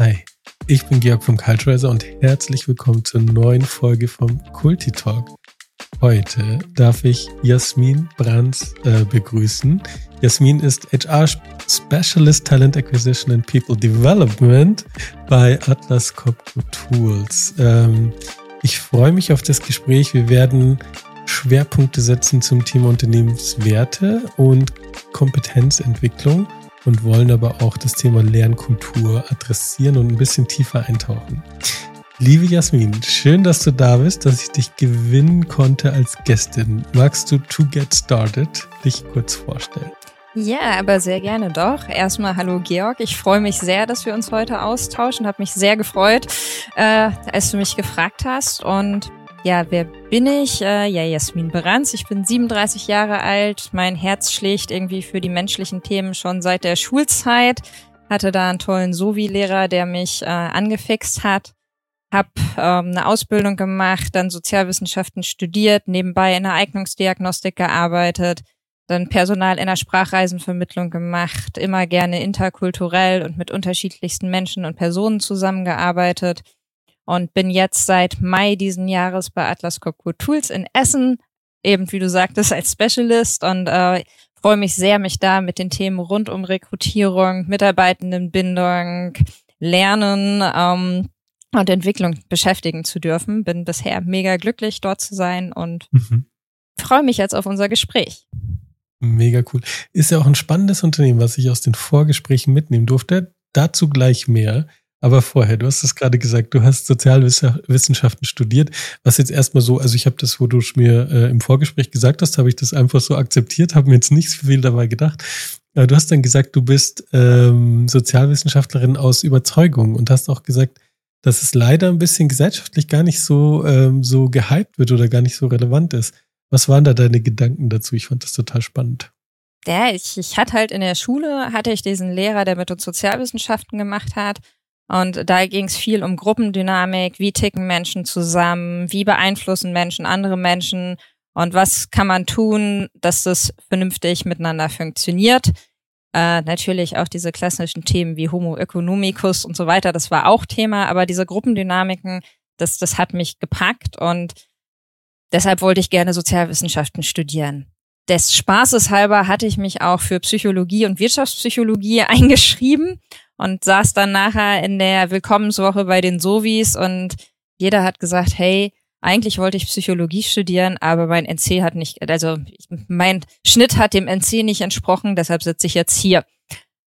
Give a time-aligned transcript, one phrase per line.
[0.00, 0.24] Hi,
[0.66, 5.28] ich bin Georg vom Culturizer und herzlich willkommen zur neuen Folge vom Kulti Talk.
[6.00, 9.80] Heute darf ich Jasmin Brands äh, begrüßen.
[10.20, 11.28] Jasmin ist HR
[11.68, 14.84] Specialist Talent Acquisition and People Development
[15.28, 17.54] bei Atlas Copco Tools.
[17.60, 18.12] Ähm,
[18.62, 20.12] ich freue mich auf das Gespräch.
[20.12, 20.76] Wir werden
[21.24, 24.72] Schwerpunkte setzen zum Thema Unternehmenswerte und
[25.12, 26.48] Kompetenzentwicklung
[26.84, 31.42] und wollen aber auch das Thema Lernkultur adressieren und ein bisschen tiefer eintauchen.
[32.18, 36.84] Liebe Jasmin, schön, dass du da bist, dass ich dich gewinnen konnte als Gästin.
[36.92, 39.90] Magst du To Get Started dich kurz vorstellen?
[40.36, 41.88] Ja, aber sehr gerne doch.
[41.88, 42.98] Erstmal hallo Georg.
[42.98, 45.26] Ich freue mich sehr, dass wir uns heute austauschen.
[45.26, 46.26] Habe mich sehr gefreut,
[46.76, 48.62] äh, als du mich gefragt hast.
[48.62, 49.12] Und
[49.44, 50.62] ja, wer bin ich?
[50.62, 51.92] Äh, ja, Jasmin Beranz.
[51.92, 53.68] Ich bin 37 Jahre alt.
[53.72, 57.60] Mein Herz schlägt irgendwie für die menschlichen Themen schon seit der Schulzeit.
[58.08, 61.52] Hatte da einen tollen Sovi-Lehrer, der mich äh, angefixt hat.
[62.10, 68.40] Hab ähm, eine Ausbildung gemacht, dann Sozialwissenschaften studiert, nebenbei in der Eignungsdiagnostik gearbeitet,
[68.86, 75.20] dann Personal in der Sprachreisenvermittlung gemacht, immer gerne interkulturell und mit unterschiedlichsten Menschen und Personen
[75.20, 76.42] zusammengearbeitet
[77.04, 81.18] und bin jetzt seit Mai diesen Jahres bei Atlas Copco Tools in Essen,
[81.62, 84.04] eben wie du sagtest, als Specialist und äh,
[84.40, 89.14] freue mich sehr, mich da mit den Themen rund um Rekrutierung, Mitarbeitendenbindung,
[89.58, 91.08] Lernen ähm,
[91.54, 93.44] und Entwicklung beschäftigen zu dürfen.
[93.44, 96.26] Bin bisher mega glücklich, dort zu sein und mhm.
[96.78, 98.26] freue mich jetzt auf unser Gespräch.
[99.00, 99.60] Mega cool.
[99.92, 103.34] Ist ja auch ein spannendes Unternehmen, was ich aus den Vorgesprächen mitnehmen durfte.
[103.52, 104.66] Dazu gleich mehr.
[105.04, 108.70] Aber vorher, du hast es gerade gesagt, du hast Sozialwissenschaften studiert,
[109.02, 111.90] was jetzt erstmal so, also ich habe das, wo du es mir äh, im Vorgespräch
[111.90, 114.86] gesagt hast, habe ich das einfach so akzeptiert, habe mir jetzt nicht so viel dabei
[114.86, 115.22] gedacht.
[115.74, 120.80] Aber du hast dann gesagt, du bist ähm, Sozialwissenschaftlerin aus Überzeugung und hast auch gesagt,
[121.20, 125.20] dass es leider ein bisschen gesellschaftlich gar nicht so, ähm, so gehypt wird oder gar
[125.20, 126.14] nicht so relevant ist.
[126.48, 127.94] Was waren da deine Gedanken dazu?
[127.94, 129.12] Ich fand das total spannend.
[129.66, 132.82] Ja, ich, ich hatte halt in der Schule, hatte ich diesen Lehrer, der mit uns
[132.82, 134.38] Sozialwissenschaften gemacht hat.
[134.88, 140.36] Und da ging es viel um Gruppendynamik, wie ticken Menschen zusammen, wie beeinflussen Menschen andere
[140.36, 140.96] Menschen
[141.34, 145.48] und was kann man tun, dass das vernünftig miteinander funktioniert.
[146.14, 150.46] Äh, natürlich auch diese klassischen Themen wie Homo economicus und so weiter, das war auch
[150.46, 152.20] Thema, aber diese Gruppendynamiken,
[152.56, 154.34] das, das hat mich gepackt und
[155.32, 157.66] deshalb wollte ich gerne Sozialwissenschaften studieren.
[158.08, 163.00] Des Spaßes halber hatte ich mich auch für Psychologie und Wirtschaftspsychologie eingeschrieben
[163.36, 167.14] und saß dann nachher in der Willkommenswoche bei den Sovis und
[167.58, 172.38] jeder hat gesagt, hey, eigentlich wollte ich Psychologie studieren, aber mein NC hat nicht, also
[172.88, 176.24] mein Schnitt hat dem NC nicht entsprochen, deshalb sitze ich jetzt hier.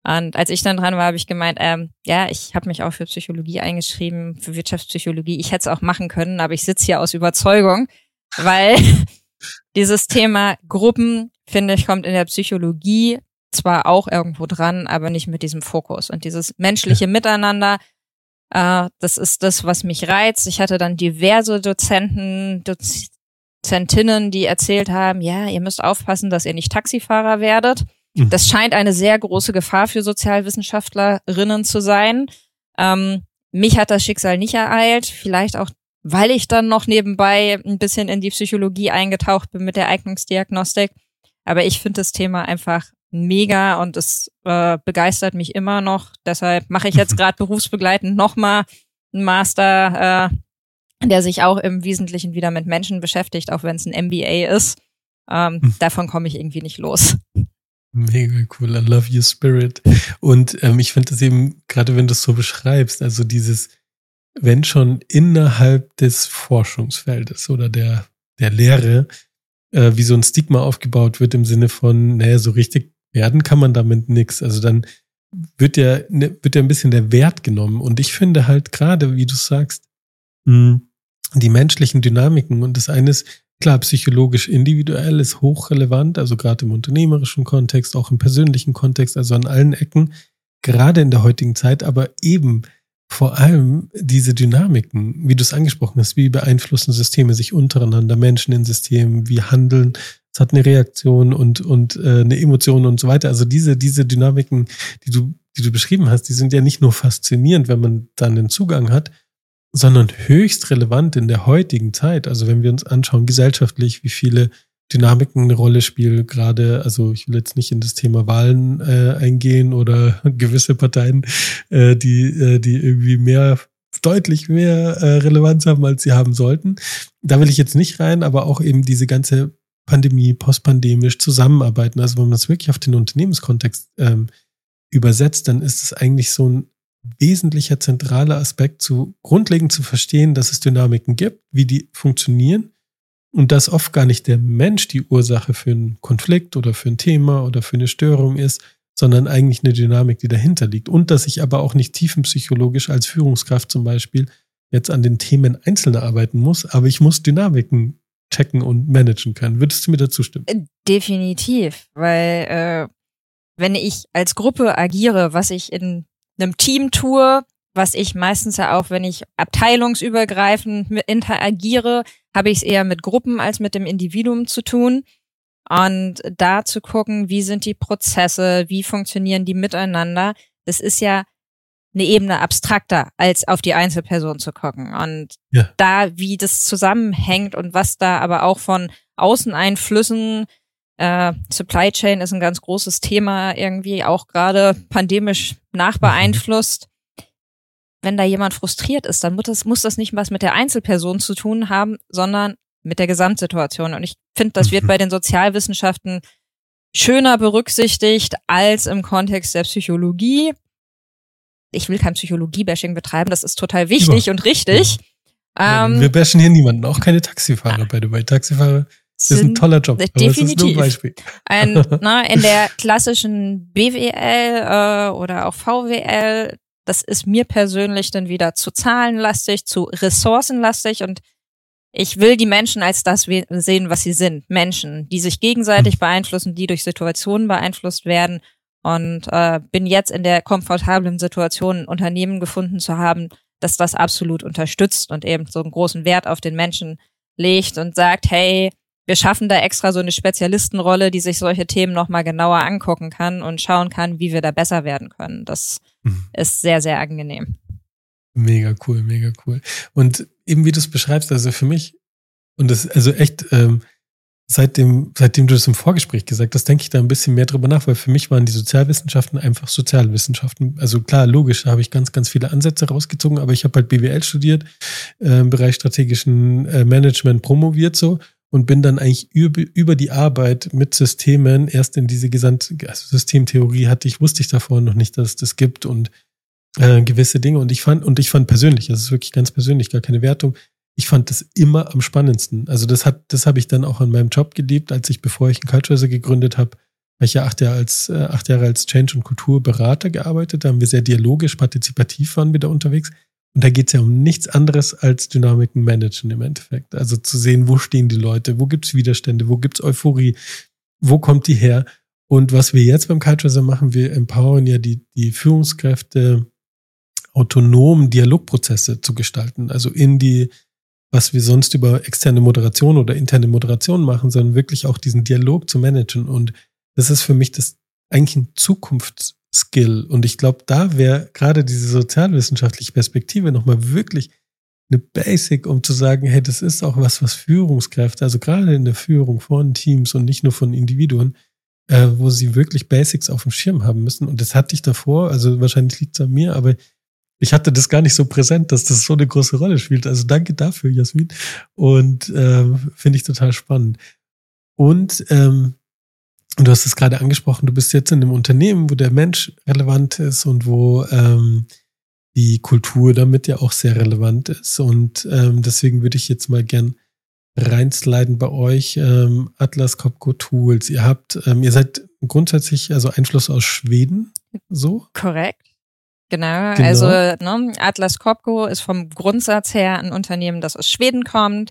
[0.07, 2.93] Und als ich dann dran war, habe ich gemeint, ähm, ja, ich habe mich auch
[2.93, 5.41] für Psychologie eingeschrieben, für Wirtschaftspsychologie.
[5.41, 7.89] Ich hätte es auch machen können, aber ich sitze hier aus Überzeugung,
[8.37, 8.77] weil
[9.77, 13.19] dieses Thema Gruppen, finde ich, kommt in der Psychologie
[13.55, 16.11] zwar auch irgendwo dran, aber nicht mit diesem Fokus.
[16.11, 17.79] Und dieses menschliche Miteinander,
[18.51, 20.47] äh, das ist das, was mich reizt.
[20.47, 26.55] Ich hatte dann diverse Dozenten, Dozentinnen, die erzählt haben, ja, ihr müsst aufpassen, dass ihr
[26.55, 27.85] nicht Taxifahrer werdet.
[28.15, 28.31] Mhm.
[28.31, 32.27] Das scheint eine sehr große Gefahr für Sozialwissenschaftlerinnen zu sein.
[32.79, 33.23] Ähm,
[33.53, 35.71] mich hat das Schicksal nicht ereilt, vielleicht auch,
[36.03, 40.91] weil ich dann noch nebenbei ein bisschen in die Psychologie eingetaucht bin mit der Eignungsdiagnostik.
[41.45, 46.13] Aber ich finde das Thema einfach mega und es äh, begeistert mich immer noch.
[46.27, 48.65] Deshalb mache ich jetzt gerade berufsbegleitend nochmal
[49.13, 50.31] einen Master,
[51.03, 54.55] äh, der sich auch im Wesentlichen wieder mit Menschen beschäftigt, auch wenn es ein MBA
[54.55, 54.79] ist.
[55.31, 55.75] Ähm, hm.
[55.79, 57.17] Davon komme ich irgendwie nicht los.
[57.93, 59.81] Mega cool, I love your spirit.
[60.21, 63.69] Und ähm, ich finde das eben, gerade wenn du es so beschreibst, also dieses,
[64.39, 68.07] wenn schon innerhalb des Forschungsfeldes oder der,
[68.41, 69.07] der Lehre,
[69.71, 73.59] äh, wie so ein Stigma aufgebaut wird im Sinne von, naja, so richtig werden kann
[73.59, 74.43] man damit nichts.
[74.43, 74.87] Also dann
[75.57, 77.81] wird ja, ne, wird ja ein bisschen der Wert genommen.
[77.81, 79.85] Und ich finde halt gerade, wie du sagst,
[80.47, 80.89] hm,
[81.35, 83.27] die menschlichen Dynamiken und das eine ist,
[83.61, 89.35] klar, psychologisch individuell ist hochrelevant, also gerade im unternehmerischen Kontext, auch im persönlichen Kontext, also
[89.35, 90.13] an allen Ecken,
[90.63, 92.63] gerade in der heutigen Zeit, aber eben
[93.09, 98.53] vor allem diese Dynamiken, wie du es angesprochen hast, wie beeinflussen Systeme sich untereinander, Menschen
[98.53, 99.93] in Systemen, wie handeln
[100.35, 103.29] es hat eine Reaktion und, und äh, eine Emotion und so weiter.
[103.29, 104.67] Also diese, diese Dynamiken,
[105.07, 108.35] die du, die du beschrieben hast, die sind ja nicht nur faszinierend, wenn man dann
[108.35, 109.13] den Zugang hat,
[109.73, 112.27] sondern höchst relevant in der heutigen Zeit.
[112.27, 114.51] Also wenn wir uns anschauen, gesellschaftlich, wie viele
[114.93, 119.17] Dynamiken eine Rolle spielen, gerade, also ich will jetzt nicht in das Thema Wahlen äh,
[119.19, 121.25] eingehen oder gewisse Parteien,
[121.71, 123.59] äh, die, äh, die irgendwie mehr,
[124.03, 126.77] deutlich mehr äh, Relevanz haben, als sie haben sollten.
[127.23, 132.01] Da will ich jetzt nicht rein, aber auch eben diese ganze Pandemie, postpandemisch zusammenarbeiten.
[132.01, 134.29] Also wenn man das wirklich auf den Unternehmenskontext ähm,
[134.91, 136.67] übersetzt, dann ist es eigentlich so ein
[137.19, 142.74] wesentlicher zentraler Aspekt, zu grundlegend zu verstehen, dass es Dynamiken gibt, wie die funktionieren
[143.35, 146.99] und dass oft gar nicht der Mensch die Ursache für einen Konflikt oder für ein
[146.99, 148.63] Thema oder für eine Störung ist,
[148.97, 150.89] sondern eigentlich eine Dynamik, die dahinter liegt.
[150.89, 154.27] Und dass ich aber auch nicht tiefenpsychologisch als Führungskraft zum Beispiel
[154.71, 158.01] jetzt an den Themen Einzelner arbeiten muss, aber ich muss Dynamiken
[158.33, 159.59] checken und managen können.
[159.61, 160.47] Würdest du mir dazu stimmen?
[160.47, 162.89] Äh, definitiv, weil äh,
[163.57, 166.07] wenn ich als Gruppe agiere, was ich in
[166.39, 167.43] einem Team tue,
[167.75, 172.05] was ich meistens ja auch, wenn ich abteilungsübergreifend interagiere,
[172.35, 175.05] habe ich es eher mit Gruppen als mit dem Individuum zu tun.
[175.69, 180.35] Und da zu gucken, wie sind die Prozesse, wie funktionieren die miteinander,
[180.67, 181.25] das ist ja
[181.95, 184.95] eine Ebene abstrakter, als auf die Einzelperson zu gucken.
[184.95, 185.71] Und ja.
[185.77, 190.47] da, wie das zusammenhängt und was da aber auch von Außeneinflüssen,
[190.97, 196.89] äh, Supply Chain ist ein ganz großes Thema, irgendwie auch gerade pandemisch nachbeeinflusst.
[198.05, 201.21] Wenn da jemand frustriert ist, dann muss das, muss das nicht was mit der Einzelperson
[201.21, 203.95] zu tun haben, sondern mit der Gesamtsituation.
[203.95, 204.89] Und ich finde, das wird mhm.
[204.89, 206.21] bei den Sozialwissenschaften
[206.95, 210.53] schöner berücksichtigt als im Kontext der Psychologie
[211.75, 214.33] ich will kein Psychologie-Bashing betreiben, das ist total wichtig ja.
[214.33, 214.99] und richtig.
[215.59, 215.87] Ja.
[215.87, 218.87] Ähm, wir bashen hier niemanden, auch keine Taxifahrer, bei bei Taxifahrer
[219.17, 219.99] das ist ein toller Job.
[220.19, 220.77] Definitiv.
[221.47, 228.11] Ein, Ein, ne, in der klassischen BWL äh, oder auch VWL, das ist mir persönlich
[228.11, 231.21] dann wieder zu zahlenlastig, zu ressourcenlastig und
[231.97, 234.51] ich will die Menschen als das sehen, was sie sind.
[234.51, 236.01] Menschen, die sich gegenseitig hm.
[236.01, 238.41] beeinflussen, die durch Situationen beeinflusst werden
[238.83, 243.29] und äh, bin jetzt in der komfortablen Situation, ein Unternehmen gefunden zu haben,
[243.61, 247.01] das das absolut unterstützt und eben so einen großen Wert auf den Menschen
[247.37, 248.71] legt und sagt, hey,
[249.07, 253.43] wir schaffen da extra so eine Spezialistenrolle, die sich solche Themen nochmal genauer angucken kann
[253.43, 255.45] und schauen kann, wie wir da besser werden können.
[255.45, 256.25] Das mhm.
[256.33, 257.57] ist sehr, sehr angenehm.
[258.35, 259.61] Mega cool, mega cool.
[259.93, 261.97] Und eben wie du es beschreibst, also für mich,
[262.57, 263.83] und das, also echt, ähm,
[264.47, 267.69] seitdem, seitdem du das im Vorgespräch gesagt hast, denke ich da ein bisschen mehr drüber
[267.69, 270.77] nach, weil für mich waren die Sozialwissenschaften einfach Sozialwissenschaften.
[270.79, 273.89] Also klar, logisch, da habe ich ganz, ganz viele Ansätze rausgezogen, aber ich habe halt
[273.89, 274.65] BWL studiert,
[275.21, 278.19] äh, im Bereich strategischen äh, Management promoviert so
[278.55, 283.09] und bin dann eigentlich über, über die Arbeit mit Systemen erst in diese gesamte also
[283.09, 286.13] Systemtheorie hatte ich, wusste ich davor noch nicht, dass es das gibt und
[286.79, 289.91] äh, gewisse Dinge und ich fand, und ich fand persönlich, das ist wirklich ganz persönlich,
[289.91, 290.55] gar keine Wertung,
[290.95, 292.69] ich fand das immer am spannendsten.
[292.69, 295.51] Also das hat, das habe ich dann auch an meinem Job geliebt, als ich, bevor
[295.51, 296.79] ich ein Culture gegründet habe,
[297.19, 300.65] weil ich ja acht Jahre als, äh, acht Jahre als Change- und Kulturberater gearbeitet.
[300.65, 303.11] Da haben wir sehr dialogisch, partizipativ waren wir da unterwegs.
[303.55, 306.95] Und da geht es ja um nichts anderes als Dynamiken managen im Endeffekt.
[306.95, 310.37] Also zu sehen, wo stehen die Leute, wo gibt es Widerstände, wo gibt es Euphorie,
[311.01, 311.85] wo kommt die her?
[312.27, 316.47] Und was wir jetzt beim Culture machen, wir empowern ja die, die Führungskräfte,
[317.33, 320.51] autonom Dialogprozesse zu gestalten, also in die
[321.15, 325.71] was wir sonst über externe Moderation oder interne Moderation machen, sondern wirklich auch diesen Dialog
[325.71, 326.27] zu managen.
[326.27, 326.53] Und
[326.97, 327.77] das ist für mich das
[328.11, 328.49] eigentlich ein
[329.55, 330.05] Zukunftsskill.
[330.05, 334.31] Und ich glaube, da wäre gerade diese sozialwissenschaftliche Perspektive nochmal wirklich
[334.91, 338.85] eine Basic, um zu sagen, hey, das ist auch was, was Führungskräfte, also gerade in
[338.85, 341.37] der Führung von Teams und nicht nur von Individuen,
[341.89, 344.29] äh, wo sie wirklich Basics auf dem Schirm haben müssen.
[344.29, 346.75] Und das hatte ich davor, also wahrscheinlich liegt es an mir, aber
[347.41, 350.07] ich hatte das gar nicht so präsent, dass das so eine große Rolle spielt.
[350.07, 351.29] Also danke dafür, Jasmin.
[351.75, 353.99] Und ähm, finde ich total spannend.
[354.77, 355.75] Und ähm,
[356.57, 360.19] du hast es gerade angesprochen, du bist jetzt in einem Unternehmen, wo der Mensch relevant
[360.19, 361.67] ist und wo ähm,
[362.37, 364.79] die Kultur damit ja auch sehr relevant ist.
[364.81, 366.97] Und ähm, deswegen würde ich jetzt mal gern
[367.57, 368.97] reinsliden bei euch.
[368.97, 370.91] Ähm, Atlas Copco Tools.
[370.91, 374.33] Ihr habt, ähm, ihr seid grundsätzlich also Einfluss aus Schweden,
[374.69, 375.07] so?
[375.13, 375.63] Korrekt.
[376.31, 376.89] Genau, genau.
[376.89, 381.71] also ne, Atlas Copco ist vom Grundsatz her ein Unternehmen, das aus Schweden kommt,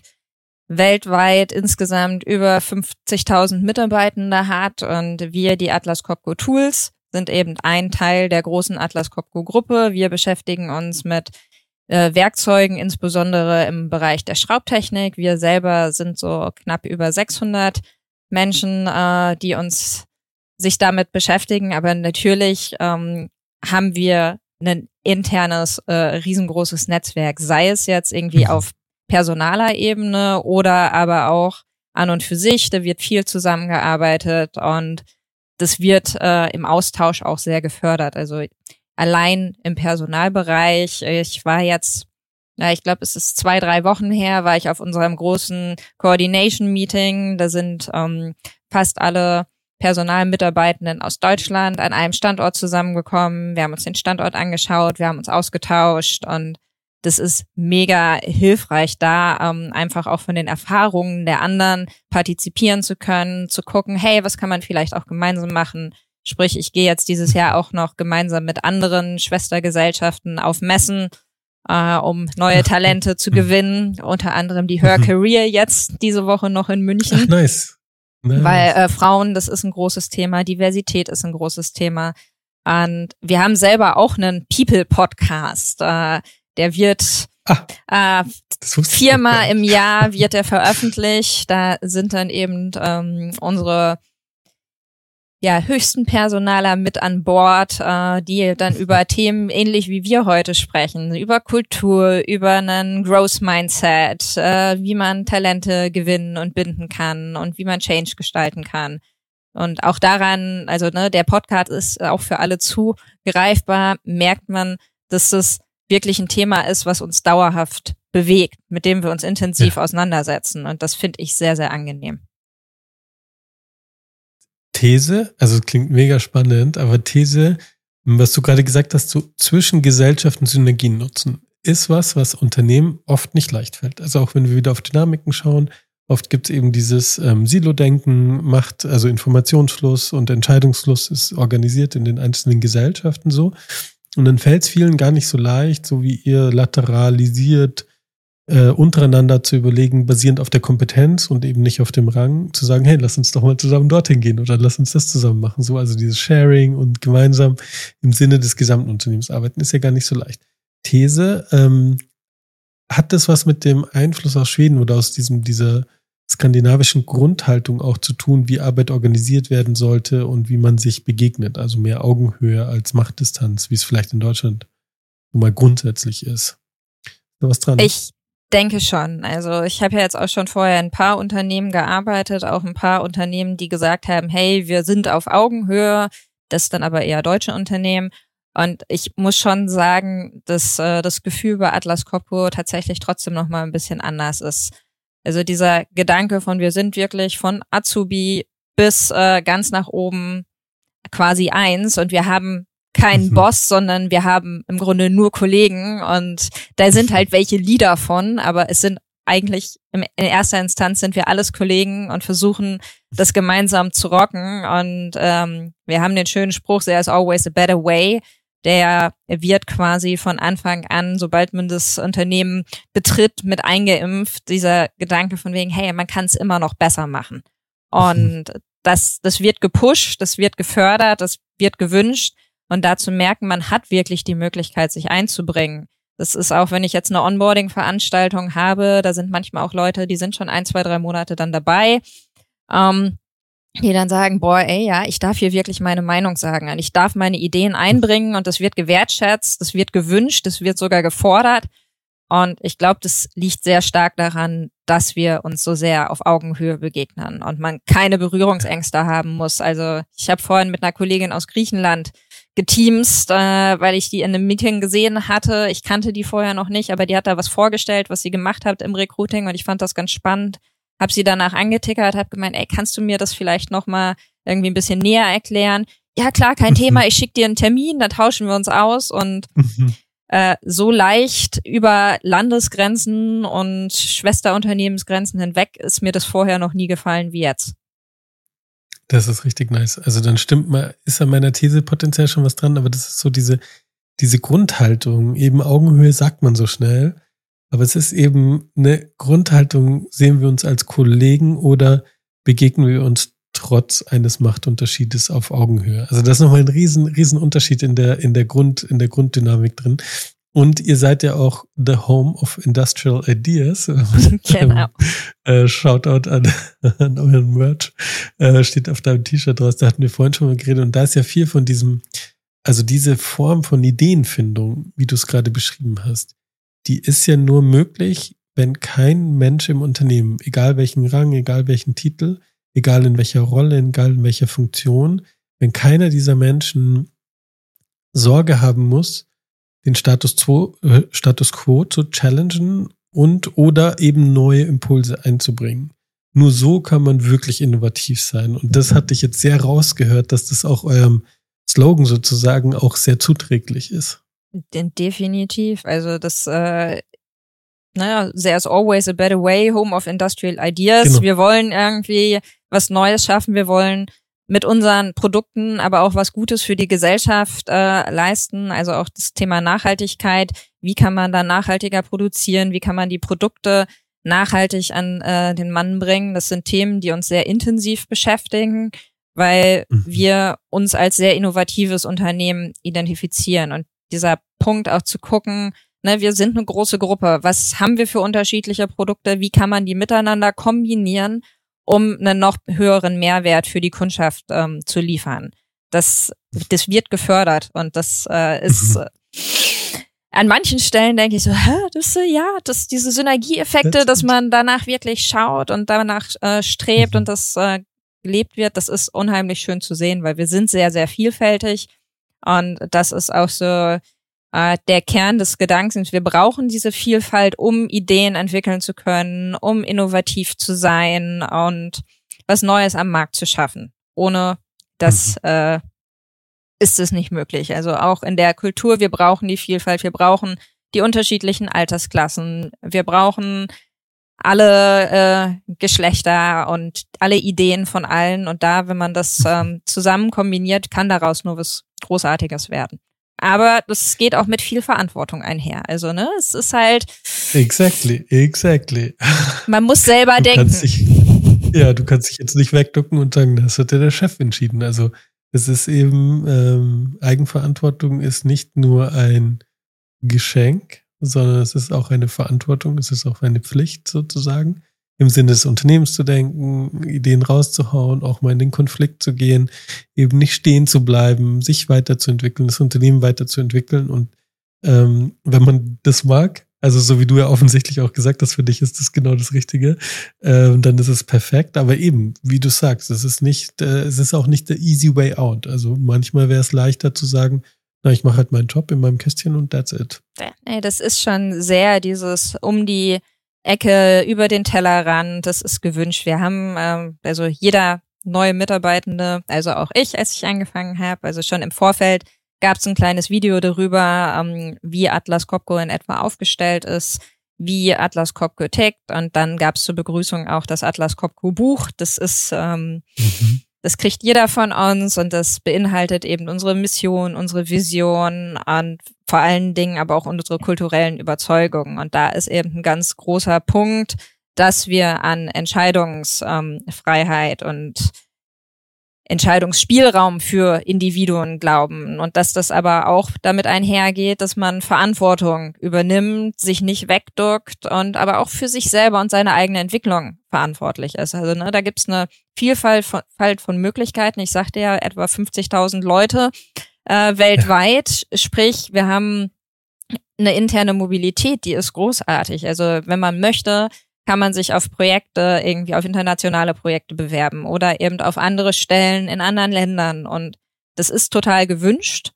[0.68, 7.90] weltweit insgesamt über 50.000 Mitarbeitende hat und wir, die Atlas Copco Tools, sind eben ein
[7.90, 9.92] Teil der großen Atlas Copco Gruppe.
[9.92, 11.30] Wir beschäftigen uns mit
[11.86, 15.16] äh, Werkzeugen, insbesondere im Bereich der Schraubtechnik.
[15.16, 17.80] Wir selber sind so knapp über 600
[18.30, 20.04] Menschen, äh, die uns
[20.58, 21.72] sich damit beschäftigen.
[21.72, 23.30] Aber natürlich ähm,
[23.64, 28.50] haben wir ein internes, äh, riesengroßes Netzwerk, sei es jetzt irgendwie mhm.
[28.50, 28.70] auf
[29.08, 32.70] personaler Ebene oder aber auch an und für sich.
[32.70, 35.04] Da wird viel zusammengearbeitet und
[35.58, 38.16] das wird äh, im Austausch auch sehr gefördert.
[38.16, 38.44] Also
[38.96, 41.02] allein im Personalbereich.
[41.02, 42.06] Ich war jetzt,
[42.56, 46.72] ja, ich glaube, es ist zwei, drei Wochen her, war ich auf unserem großen Coordination
[46.72, 47.38] Meeting.
[47.38, 48.34] Da sind ähm,
[48.70, 49.46] fast alle
[49.80, 53.56] Personalmitarbeitenden aus Deutschland an einem Standort zusammengekommen.
[53.56, 56.58] Wir haben uns den Standort angeschaut, wir haben uns ausgetauscht und
[57.04, 62.96] das ist mega hilfreich, da ähm, einfach auch von den Erfahrungen der anderen partizipieren zu
[62.96, 65.94] können, zu gucken, hey, was kann man vielleicht auch gemeinsam machen?
[66.22, 71.08] Sprich, ich gehe jetzt dieses Jahr auch noch gemeinsam mit anderen Schwestergesellschaften auf Messen,
[71.68, 74.00] äh, um neue Talente zu gewinnen.
[74.02, 77.20] Unter anderem die Her Career jetzt diese Woche noch in München.
[77.24, 77.78] Ach, nice.
[78.22, 78.42] nice.
[78.42, 82.14] Weil äh, Frauen, das ist ein großes Thema, Diversität ist ein großes Thema.
[82.66, 85.82] Und wir haben selber auch einen People-Podcast.
[85.82, 86.22] Äh,
[86.56, 87.26] der wird
[87.88, 88.24] ah, äh,
[88.62, 91.50] viermal im Jahr wird er veröffentlicht.
[91.50, 93.98] Da sind dann eben ähm, unsere
[95.44, 100.54] ja, höchsten Personaler mit an Bord, äh, die dann über Themen ähnlich wie wir heute
[100.54, 107.36] sprechen, über Kultur, über einen Growth Mindset, äh, wie man Talente gewinnen und binden kann
[107.36, 109.00] und wie man Change gestalten kann.
[109.52, 114.76] Und auch daran, also ne, der Podcast ist auch für alle zugreifbar, merkt man,
[115.10, 119.76] dass es wirklich ein Thema ist, was uns dauerhaft bewegt, mit dem wir uns intensiv
[119.76, 119.82] ja.
[119.82, 120.66] auseinandersetzen.
[120.66, 122.20] Und das finde ich sehr, sehr angenehm.
[124.72, 127.58] These, also klingt mega spannend, aber These,
[128.04, 133.34] was du gerade gesagt hast, so zwischen Gesellschaften Synergien nutzen, ist was, was Unternehmen oft
[133.34, 134.00] nicht leicht fällt.
[134.00, 135.70] Also auch wenn wir wieder auf Dynamiken schauen,
[136.08, 142.04] oft gibt es eben dieses ähm, Silo-Denken, Macht, also Informationsfluss und Entscheidungsfluss ist organisiert in
[142.04, 143.52] den einzelnen Gesellschaften so.
[144.16, 147.86] Und dann fällt es vielen gar nicht so leicht, so wie ihr lateralisiert
[148.46, 152.66] äh, untereinander zu überlegen, basierend auf der Kompetenz und eben nicht auf dem Rang, zu
[152.66, 155.62] sagen, hey, lass uns doch mal zusammen dorthin gehen oder lass uns das zusammen machen.
[155.62, 157.56] So, also dieses Sharing und gemeinsam
[158.02, 160.42] im Sinne des gesamten Unternehmens arbeiten, ist ja gar nicht so leicht.
[160.82, 161.96] These, ähm,
[162.92, 165.86] hat das was mit dem Einfluss aus Schweden oder aus diesem, dieser
[166.30, 171.58] skandinavischen Grundhaltung auch zu tun, wie Arbeit organisiert werden sollte und wie man sich begegnet?
[171.58, 174.66] Also mehr Augenhöhe als Machtdistanz, wie es vielleicht in Deutschland
[175.32, 176.58] mal grundsätzlich ist.
[177.40, 177.78] was dran?
[177.78, 178.10] Ich
[178.52, 179.24] denke schon.
[179.24, 182.74] Also ich habe ja jetzt auch schon vorher in ein paar Unternehmen gearbeitet, auch ein
[182.74, 186.08] paar Unternehmen, die gesagt haben, hey, wir sind auf Augenhöhe.
[186.48, 188.10] Das dann aber eher deutsche Unternehmen.
[188.56, 193.48] Und ich muss schon sagen, dass äh, das Gefühl bei Atlas Copco tatsächlich trotzdem noch
[193.48, 194.83] mal ein bisschen anders ist.
[195.24, 200.44] Also dieser Gedanke von wir sind wirklich von Azubi bis äh, ganz nach oben
[201.10, 203.34] quasi eins und wir haben keinen mhm.
[203.34, 208.38] Boss, sondern wir haben im Grunde nur Kollegen und da sind halt welche Leader von,
[208.38, 213.92] aber es sind eigentlich in erster Instanz sind wir alles Kollegen und versuchen das gemeinsam
[213.92, 218.20] zu rocken und ähm, wir haben den schönen Spruch, there is always a better way.
[218.64, 224.48] Der wird quasi von Anfang an, sobald man das Unternehmen betritt, mit eingeimpft.
[224.48, 227.42] Dieser Gedanke von wegen, hey, man kann es immer noch besser machen.
[227.90, 228.44] Und
[228.82, 232.34] das, das wird gepusht, das wird gefördert, das wird gewünscht.
[232.68, 235.86] Und dazu merken, man hat wirklich die Möglichkeit, sich einzubringen.
[236.16, 240.16] Das ist auch, wenn ich jetzt eine Onboarding-Veranstaltung habe, da sind manchmal auch Leute, die
[240.16, 242.00] sind schon ein, zwei, drei Monate dann dabei,
[242.70, 243.18] ähm,
[243.80, 246.68] die dann sagen, boah, ey, ja, ich darf hier wirklich meine Meinung sagen.
[246.68, 250.78] Und ich darf meine Ideen einbringen und das wird gewertschätzt, das wird gewünscht, das wird
[250.78, 251.64] sogar gefordert.
[252.28, 256.78] Und ich glaube, das liegt sehr stark daran, dass wir uns so sehr auf Augenhöhe
[256.78, 259.60] begegnen und man keine Berührungsängste haben muss.
[259.60, 262.10] Also ich habe vorhin mit einer Kollegin aus Griechenland
[262.54, 265.68] geteamst, äh, weil ich die in einem Meeting gesehen hatte.
[265.70, 268.64] Ich kannte die vorher noch nicht, aber die hat da was vorgestellt, was sie gemacht
[268.64, 270.58] hat im Recruiting und ich fand das ganz spannend.
[271.00, 274.70] Hab sie danach angetickert, hab gemeint, ey, kannst du mir das vielleicht noch mal irgendwie
[274.70, 275.86] ein bisschen näher erklären?
[276.16, 277.06] Ja, klar, kein Thema.
[277.06, 279.94] Ich schick dir einen Termin, dann tauschen wir uns aus und mhm.
[280.28, 287.32] äh, so leicht über Landesgrenzen und Schwesterunternehmensgrenzen hinweg ist mir das vorher noch nie gefallen
[287.32, 287.74] wie jetzt.
[289.08, 289.98] Das ist richtig nice.
[289.98, 293.18] Also dann stimmt mal, ist an meiner These potenziell schon was dran, aber das ist
[293.18, 293.58] so diese,
[294.20, 295.34] diese Grundhaltung.
[295.36, 297.16] Eben Augenhöhe sagt man so schnell.
[297.74, 302.04] Aber es ist eben eine Grundhaltung, sehen wir uns als Kollegen oder
[302.44, 306.06] begegnen wir uns trotz eines Machtunterschiedes auf Augenhöhe.
[306.08, 309.08] Also das ist nochmal ein riesen, riesen Unterschied in der, in der Grund, in der
[309.08, 309.96] Grunddynamik drin.
[310.52, 313.90] Und ihr seid ja auch the home of industrial ideas.
[314.44, 314.86] Genau.
[315.42, 316.46] äh, Shoutout an,
[316.98, 317.92] an euren Merch.
[318.38, 319.78] Äh, steht auf deinem T-Shirt draus.
[319.78, 320.84] Da hatten wir vorhin schon mal geredet.
[320.84, 322.02] Und da ist ja viel von diesem,
[322.62, 326.36] also diese Form von Ideenfindung, wie du es gerade beschrieben hast,
[326.86, 331.94] die ist ja nur möglich, wenn kein Mensch im Unternehmen, egal welchen Rang, egal welchen
[331.94, 332.40] Titel,
[332.74, 335.22] egal in welcher Rolle, egal in welcher Funktion,
[335.58, 337.10] wenn keiner dieser Menschen
[338.12, 339.26] Sorge haben muss,
[339.84, 345.92] den Status quo, äh, Status quo zu challengen und oder eben neue Impulse einzubringen.
[346.32, 348.56] Nur so kann man wirklich innovativ sein.
[348.56, 351.24] Und das hatte ich jetzt sehr rausgehört, dass das auch eurem
[351.68, 354.23] Slogan sozusagen auch sehr zuträglich ist.
[354.72, 355.84] Definitiv.
[355.84, 357.02] Also das, äh,
[357.96, 361.08] naja, there's always a better way, home of industrial ideas.
[361.08, 361.22] Genau.
[361.22, 363.54] Wir wollen irgendwie was Neues schaffen.
[363.54, 364.06] Wir wollen
[364.46, 368.70] mit unseren Produkten aber auch was Gutes für die Gesellschaft äh, leisten.
[368.70, 370.50] Also auch das Thema Nachhaltigkeit.
[370.80, 372.72] Wie kann man da nachhaltiger produzieren?
[372.72, 373.86] Wie kann man die Produkte
[374.22, 376.34] nachhaltig an äh, den Mann bringen?
[376.34, 378.90] Das sind Themen, die uns sehr intensiv beschäftigen,
[379.34, 380.04] weil mhm.
[380.06, 383.72] wir uns als sehr innovatives Unternehmen identifizieren.
[383.72, 387.38] Und dieser Punkt auch zu gucken, ne, wir sind eine große Gruppe.
[387.42, 389.40] Was haben wir für unterschiedliche Produkte?
[389.40, 391.42] Wie kann man die miteinander kombinieren?
[391.84, 395.50] um einen noch höheren Mehrwert für die Kundschaft ähm, zu liefern.
[395.90, 396.32] Das,
[396.70, 399.02] das wird gefördert und das äh, ist mhm.
[399.02, 404.22] äh, an manchen Stellen denke ich so, hä, das äh, ja, das diese Synergieeffekte, dass
[404.22, 407.18] man danach wirklich schaut und danach äh, strebt mhm.
[407.18, 407.80] und das äh,
[408.22, 411.88] gelebt wird, das ist unheimlich schön zu sehen, weil wir sind sehr sehr vielfältig
[412.44, 413.98] und das ist auch so
[414.52, 416.12] äh, der Kern des Gedankens.
[416.12, 422.02] Wir brauchen diese Vielfalt, um Ideen entwickeln zu können, um innovativ zu sein und
[422.46, 423.92] was Neues am Markt zu schaffen.
[424.14, 424.58] Ohne
[424.98, 425.48] das mhm.
[425.48, 425.80] äh,
[426.78, 427.74] ist es nicht möglich.
[427.74, 430.60] Also auch in der Kultur, wir brauchen die Vielfalt, wir brauchen
[430.94, 433.66] die unterschiedlichen Altersklassen, wir brauchen
[434.36, 438.46] alle äh, Geschlechter und alle Ideen von allen.
[438.46, 442.98] Und da, wenn man das ähm, zusammen kombiniert, kann daraus nur was Großartiges werden.
[443.38, 445.82] Aber das geht auch mit viel Verantwortung einher.
[445.88, 447.04] Also, ne, es ist halt.
[447.52, 449.16] Exactly, exactly.
[449.66, 450.80] Man muss selber du denken.
[450.80, 451.04] Dich,
[451.74, 454.82] ja, du kannst dich jetzt nicht wegducken und sagen, das hat ja der Chef entschieden.
[454.82, 455.10] Also,
[455.52, 459.58] es ist eben, ähm, Eigenverantwortung ist nicht nur ein
[460.22, 464.82] Geschenk, sondern es ist auch eine Verantwortung, es ist auch eine Pflicht sozusagen
[465.18, 469.70] im Sinne des Unternehmens zu denken, Ideen rauszuhauen, auch mal in den Konflikt zu gehen,
[470.16, 474.08] eben nicht stehen zu bleiben, sich weiterzuentwickeln, das Unternehmen weiterzuentwickeln.
[474.08, 474.30] Und
[474.82, 478.62] ähm, wenn man das mag, also so wie du ja offensichtlich auch gesagt hast, für
[478.62, 479.96] dich ist das genau das Richtige,
[480.42, 481.78] ähm, dann ist es perfekt.
[481.78, 485.16] Aber eben, wie du sagst, es ist nicht, äh, es ist auch nicht der easy
[485.16, 485.66] way out.
[485.66, 487.62] Also manchmal wäre es leichter zu sagen,
[488.02, 490.20] na, ich mache halt meinen Job in meinem Kästchen und that's it.
[490.68, 493.18] Nee, das ist schon sehr dieses um die
[493.64, 495.46] Ecke, über den Tellerrand.
[495.46, 496.26] Das ist gewünscht.
[496.26, 501.42] Wir haben, ähm, also jeder neue Mitarbeitende, also auch ich, als ich angefangen habe, also
[501.42, 502.24] schon im Vorfeld
[502.60, 507.20] gab es ein kleines Video darüber, ähm, wie Atlas Copco in etwa aufgestellt ist,
[507.58, 511.90] wie Atlas Copco tickt und dann gab es zur Begrüßung auch das Atlas Copco Buch.
[511.96, 513.60] Das ist ähm, mhm.
[513.84, 519.40] Das kriegt jeder von uns und das beinhaltet eben unsere Mission, unsere Vision und vor
[519.40, 521.98] allen Dingen aber auch unsere kulturellen Überzeugungen.
[521.98, 524.14] Und da ist eben ein ganz großer Punkt,
[524.54, 528.08] dass wir an Entscheidungsfreiheit und
[529.26, 536.60] Entscheidungsspielraum für Individuen glauben und dass das aber auch damit einhergeht, dass man Verantwortung übernimmt,
[536.60, 541.34] sich nicht wegduckt und aber auch für sich selber und seine eigene Entwicklung verantwortlich ist.
[541.34, 543.22] Also ne, da gibt's eine Vielfalt von,
[543.58, 544.40] von Möglichkeiten.
[544.40, 546.50] Ich sagte ja etwa 50.000 Leute
[547.04, 548.26] äh, weltweit.
[548.34, 549.50] Sprich, wir haben
[550.38, 552.66] eine interne Mobilität, die ist großartig.
[552.66, 553.88] Also wenn man möchte,
[554.26, 559.28] kann man sich auf Projekte, irgendwie auf internationale Projekte bewerben oder eben auf andere Stellen
[559.28, 560.26] in anderen Ländern.
[560.26, 560.56] Und
[560.96, 562.32] das ist total gewünscht.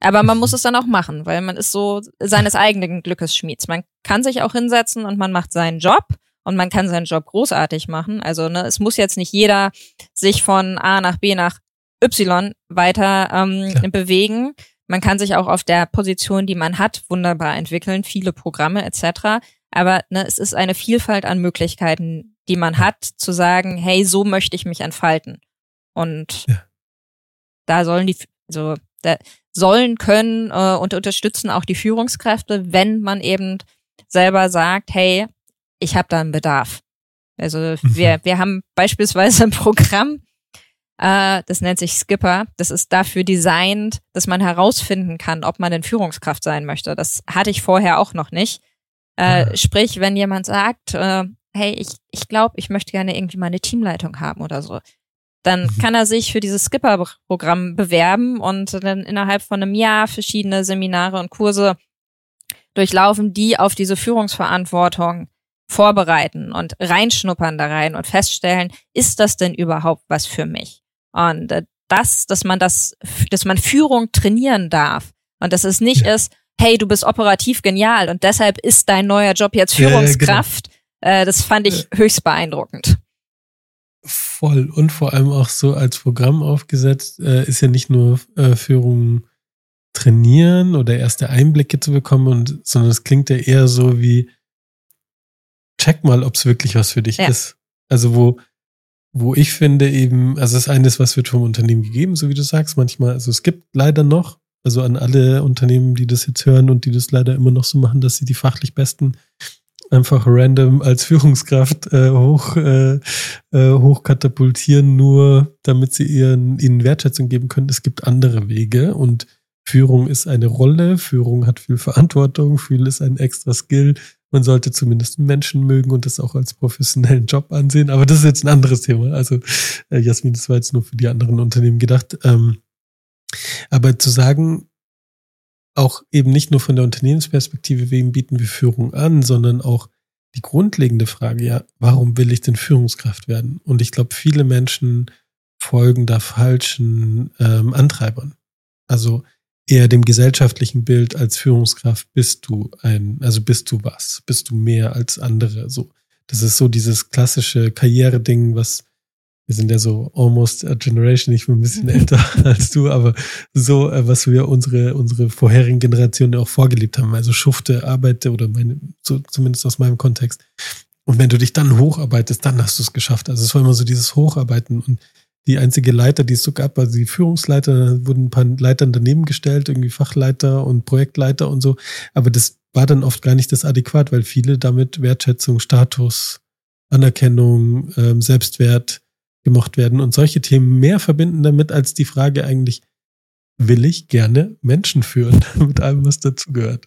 [0.00, 3.66] Aber man muss es dann auch machen, weil man ist so seines eigenen Glückes Schmieds.
[3.66, 6.04] Man kann sich auch hinsetzen und man macht seinen Job
[6.44, 8.22] und man kann seinen Job großartig machen.
[8.22, 9.72] Also ne, es muss jetzt nicht jeder
[10.14, 11.58] sich von A nach B nach
[12.02, 13.90] Y weiter ähm, ja.
[13.90, 14.54] bewegen.
[14.86, 19.44] Man kann sich auch auf der Position, die man hat, wunderbar entwickeln, viele Programme etc.
[19.70, 24.24] Aber ne, es ist eine Vielfalt an Möglichkeiten, die man hat, zu sagen, hey, so
[24.24, 25.40] möchte ich mich entfalten.
[25.94, 26.62] Und ja.
[27.66, 28.16] da sollen die,
[28.48, 29.16] also da
[29.52, 33.58] sollen können äh, und unterstützen auch die Führungskräfte, wenn man eben
[34.06, 35.26] selber sagt, hey,
[35.78, 36.80] ich habe da einen Bedarf.
[37.36, 37.78] Also mhm.
[37.82, 40.22] wir, wir haben beispielsweise ein Programm,
[40.98, 42.46] äh, das nennt sich Skipper.
[42.56, 46.94] Das ist dafür designt, dass man herausfinden kann, ob man denn Führungskraft sein möchte.
[46.96, 48.62] Das hatte ich vorher auch noch nicht.
[49.18, 53.46] Äh, sprich, wenn jemand sagt, äh, hey, ich, ich glaube, ich möchte gerne irgendwie mal
[53.46, 54.78] eine Teamleitung haben oder so,
[55.42, 55.78] dann mhm.
[55.80, 61.18] kann er sich für dieses Skipper-Programm bewerben und dann innerhalb von einem Jahr verschiedene Seminare
[61.18, 61.76] und Kurse
[62.74, 65.28] durchlaufen, die auf diese Führungsverantwortung
[65.68, 70.84] vorbereiten und reinschnuppern da rein und feststellen, ist das denn überhaupt was für mich?
[71.12, 72.96] Und äh, das, dass man das,
[73.30, 76.14] dass man Führung trainieren darf und dass es nicht ja.
[76.14, 80.68] ist, hey, du bist operativ genial und deshalb ist dein neuer Job jetzt Führungskraft.
[80.68, 81.22] Ja, genau.
[81.22, 82.98] äh, das fand ich höchst beeindruckend.
[84.04, 88.56] Voll und vor allem auch so als Programm aufgesetzt, äh, ist ja nicht nur äh,
[88.56, 89.26] Führung
[89.92, 94.30] trainieren oder erste Einblicke zu bekommen, und, sondern es klingt ja eher so wie,
[95.80, 97.26] check mal, ob es wirklich was für dich ja.
[97.26, 97.56] ist.
[97.88, 98.38] Also wo,
[99.12, 102.34] wo ich finde eben, also das eine ist, was wird vom Unternehmen gegeben, so wie
[102.34, 106.44] du sagst, manchmal, also es gibt leider noch, also an alle Unternehmen, die das jetzt
[106.46, 109.12] hören und die das leider immer noch so machen, dass sie die fachlich Besten
[109.90, 113.00] einfach random als Führungskraft äh, hoch, äh,
[113.52, 117.68] äh, hochkatapultieren, nur damit sie ihren, ihnen Wertschätzung geben können.
[117.70, 119.26] Es gibt andere Wege und
[119.66, 123.94] Führung ist eine Rolle, Führung hat viel Verantwortung, viel ist ein extra Skill.
[124.30, 127.90] Man sollte zumindest Menschen mögen und das auch als professionellen Job ansehen.
[127.90, 129.12] Aber das ist jetzt ein anderes Thema.
[129.12, 129.40] Also,
[129.90, 132.18] äh, Jasmin, das war jetzt nur für die anderen Unternehmen gedacht.
[132.24, 132.58] Ähm,
[133.70, 134.68] aber zu sagen,
[135.74, 139.88] auch eben nicht nur von der Unternehmensperspektive, wem bieten wir Führung an, sondern auch
[140.34, 143.60] die grundlegende Frage, ja, warum will ich denn Führungskraft werden?
[143.64, 145.10] Und ich glaube, viele Menschen
[145.58, 148.34] folgen da falschen ähm, Antreibern.
[148.86, 149.22] Also
[149.66, 154.22] eher dem gesellschaftlichen Bild als Führungskraft bist du ein, also bist du was?
[154.26, 155.70] Bist du mehr als andere?
[155.70, 155.90] So,
[156.26, 158.84] das ist so dieses klassische Karriere-Ding, was
[159.48, 163.14] wir sind ja so almost a generation, ich bin ein bisschen älter als du, aber
[163.54, 167.14] so, äh, was wir unsere, unsere vorherigen Generationen auch vorgelebt haben.
[167.14, 170.44] Also Schufte, arbeite oder meine, so, zumindest aus meinem Kontext.
[171.04, 173.30] Und wenn du dich dann hocharbeitest, dann hast du es geschafft.
[173.30, 175.00] Also es war immer so dieses Hocharbeiten und
[175.46, 178.92] die einzige Leiter, die es so gab, war die Führungsleiter, da wurden ein paar Leitern
[178.92, 181.76] daneben gestellt, irgendwie Fachleiter und Projektleiter und so.
[182.12, 186.40] Aber das war dann oft gar nicht das adäquat, weil viele damit Wertschätzung, Status,
[186.90, 189.00] Anerkennung, ähm, Selbstwert,
[189.48, 192.82] gemocht werden und solche Themen mehr verbinden damit als die Frage eigentlich,
[193.58, 196.84] will ich gerne Menschen führen mit allem, was dazugehört.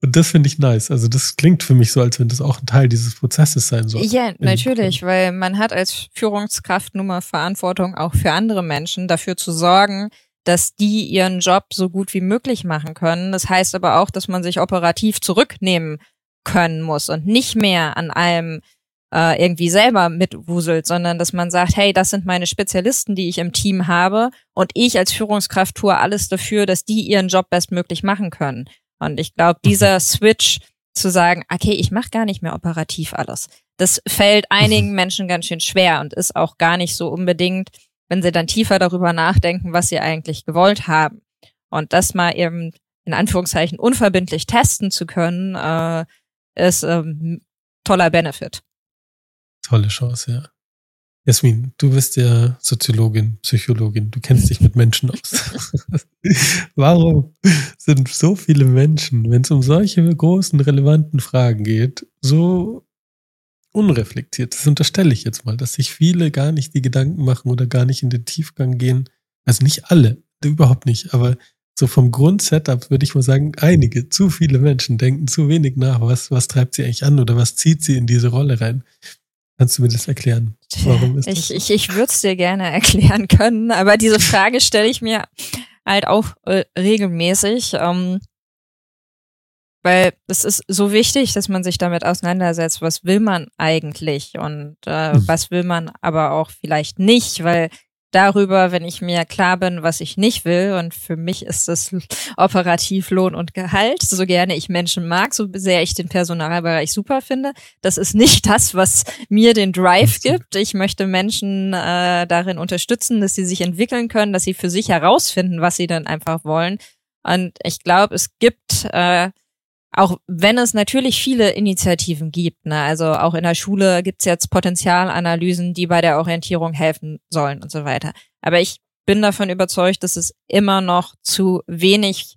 [0.00, 0.90] Und das finde ich nice.
[0.90, 3.88] Also das klingt für mich so, als wenn das auch ein Teil dieses Prozesses sein
[3.88, 4.04] soll.
[4.04, 9.36] Ja, natürlich, weil man hat als Führungskraft nun mal Verantwortung auch für andere Menschen, dafür
[9.36, 10.10] zu sorgen,
[10.44, 13.32] dass die ihren Job so gut wie möglich machen können.
[13.32, 15.98] Das heißt aber auch, dass man sich operativ zurücknehmen
[16.44, 18.60] können muss und nicht mehr an allem
[19.14, 23.38] äh, irgendwie selber mitwuselt, sondern dass man sagt, hey, das sind meine Spezialisten, die ich
[23.38, 28.02] im Team habe und ich als Führungskraft tue alles dafür, dass die ihren Job bestmöglich
[28.02, 28.68] machen können.
[28.98, 29.68] Und ich glaube, mhm.
[29.68, 30.60] dieser Switch
[30.94, 34.92] zu sagen, okay, ich mache gar nicht mehr operativ alles, das fällt einigen.
[34.94, 37.70] Menschen ganz schön schwer und ist auch gar nicht so unbedingt,
[38.08, 41.22] wenn sie dann tiefer darüber nachdenken, was sie eigentlich gewollt haben.
[41.70, 42.72] Und das mal eben
[43.04, 46.04] in Anführungszeichen unverbindlich testen zu können, äh,
[46.56, 47.40] ist ähm,
[47.84, 48.62] toller Benefit.
[49.68, 50.48] Tolle Chance, ja.
[51.26, 55.52] Jasmin, du bist ja Soziologin, Psychologin, du kennst dich mit Menschen aus.
[56.74, 57.36] Warum
[57.76, 62.86] sind so viele Menschen, wenn es um solche großen, relevanten Fragen geht, so
[63.72, 64.54] unreflektiert?
[64.54, 67.84] Das unterstelle ich jetzt mal, dass sich viele gar nicht die Gedanken machen oder gar
[67.84, 69.10] nicht in den Tiefgang gehen.
[69.44, 71.36] Also nicht alle, überhaupt nicht, aber
[71.78, 76.00] so vom Grundsetup würde ich mal sagen, einige, zu viele Menschen denken zu wenig nach,
[76.00, 78.82] was, was treibt sie eigentlich an oder was zieht sie in diese Rolle rein.
[79.58, 80.56] Kannst du mir das erklären?
[80.84, 84.60] Warum ist ich, das ich, ich würde es dir gerne erklären können, aber diese Frage
[84.60, 85.24] stelle ich mir
[85.84, 88.20] halt auch äh, regelmäßig, ähm,
[89.82, 94.76] weil es ist so wichtig, dass man sich damit auseinandersetzt, was will man eigentlich und
[94.86, 95.26] äh, hm.
[95.26, 97.70] was will man aber auch vielleicht nicht, weil
[98.10, 100.74] darüber, wenn ich mir klar bin, was ich nicht will.
[100.78, 101.94] Und für mich ist das
[102.36, 104.02] operativ Lohn und Gehalt.
[104.02, 107.52] So gerne ich Menschen mag, so sehr ich den Personalbereich super finde.
[107.80, 110.56] Das ist nicht das, was mir den Drive gibt.
[110.56, 114.88] Ich möchte Menschen äh, darin unterstützen, dass sie sich entwickeln können, dass sie für sich
[114.88, 116.78] herausfinden, was sie dann einfach wollen.
[117.22, 119.30] Und ich glaube, es gibt äh,
[119.98, 124.48] auch wenn es natürlich viele Initiativen gibt, ne, also auch in der Schule gibt's jetzt
[124.48, 128.12] Potenzialanalysen, die bei der Orientierung helfen sollen und so weiter.
[128.40, 132.36] Aber ich bin davon überzeugt, dass es immer noch zu wenig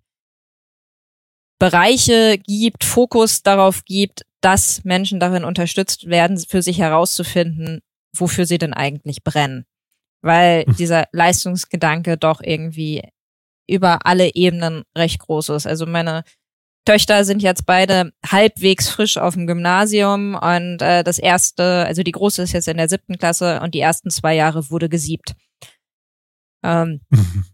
[1.60, 7.82] Bereiche gibt, Fokus darauf gibt, dass Menschen darin unterstützt werden, für sich herauszufinden,
[8.18, 9.66] wofür sie denn eigentlich brennen.
[10.24, 10.76] Weil hm.
[10.78, 13.04] dieser Leistungsgedanke doch irgendwie
[13.70, 15.68] über alle Ebenen recht groß ist.
[15.68, 16.24] Also meine
[16.86, 22.12] Töchter sind jetzt beide halbwegs frisch auf dem Gymnasium und äh, das erste, also die
[22.12, 25.34] große ist jetzt in der siebten Klasse und die ersten zwei Jahre wurde gesiebt.
[26.64, 27.46] Ähm, mhm.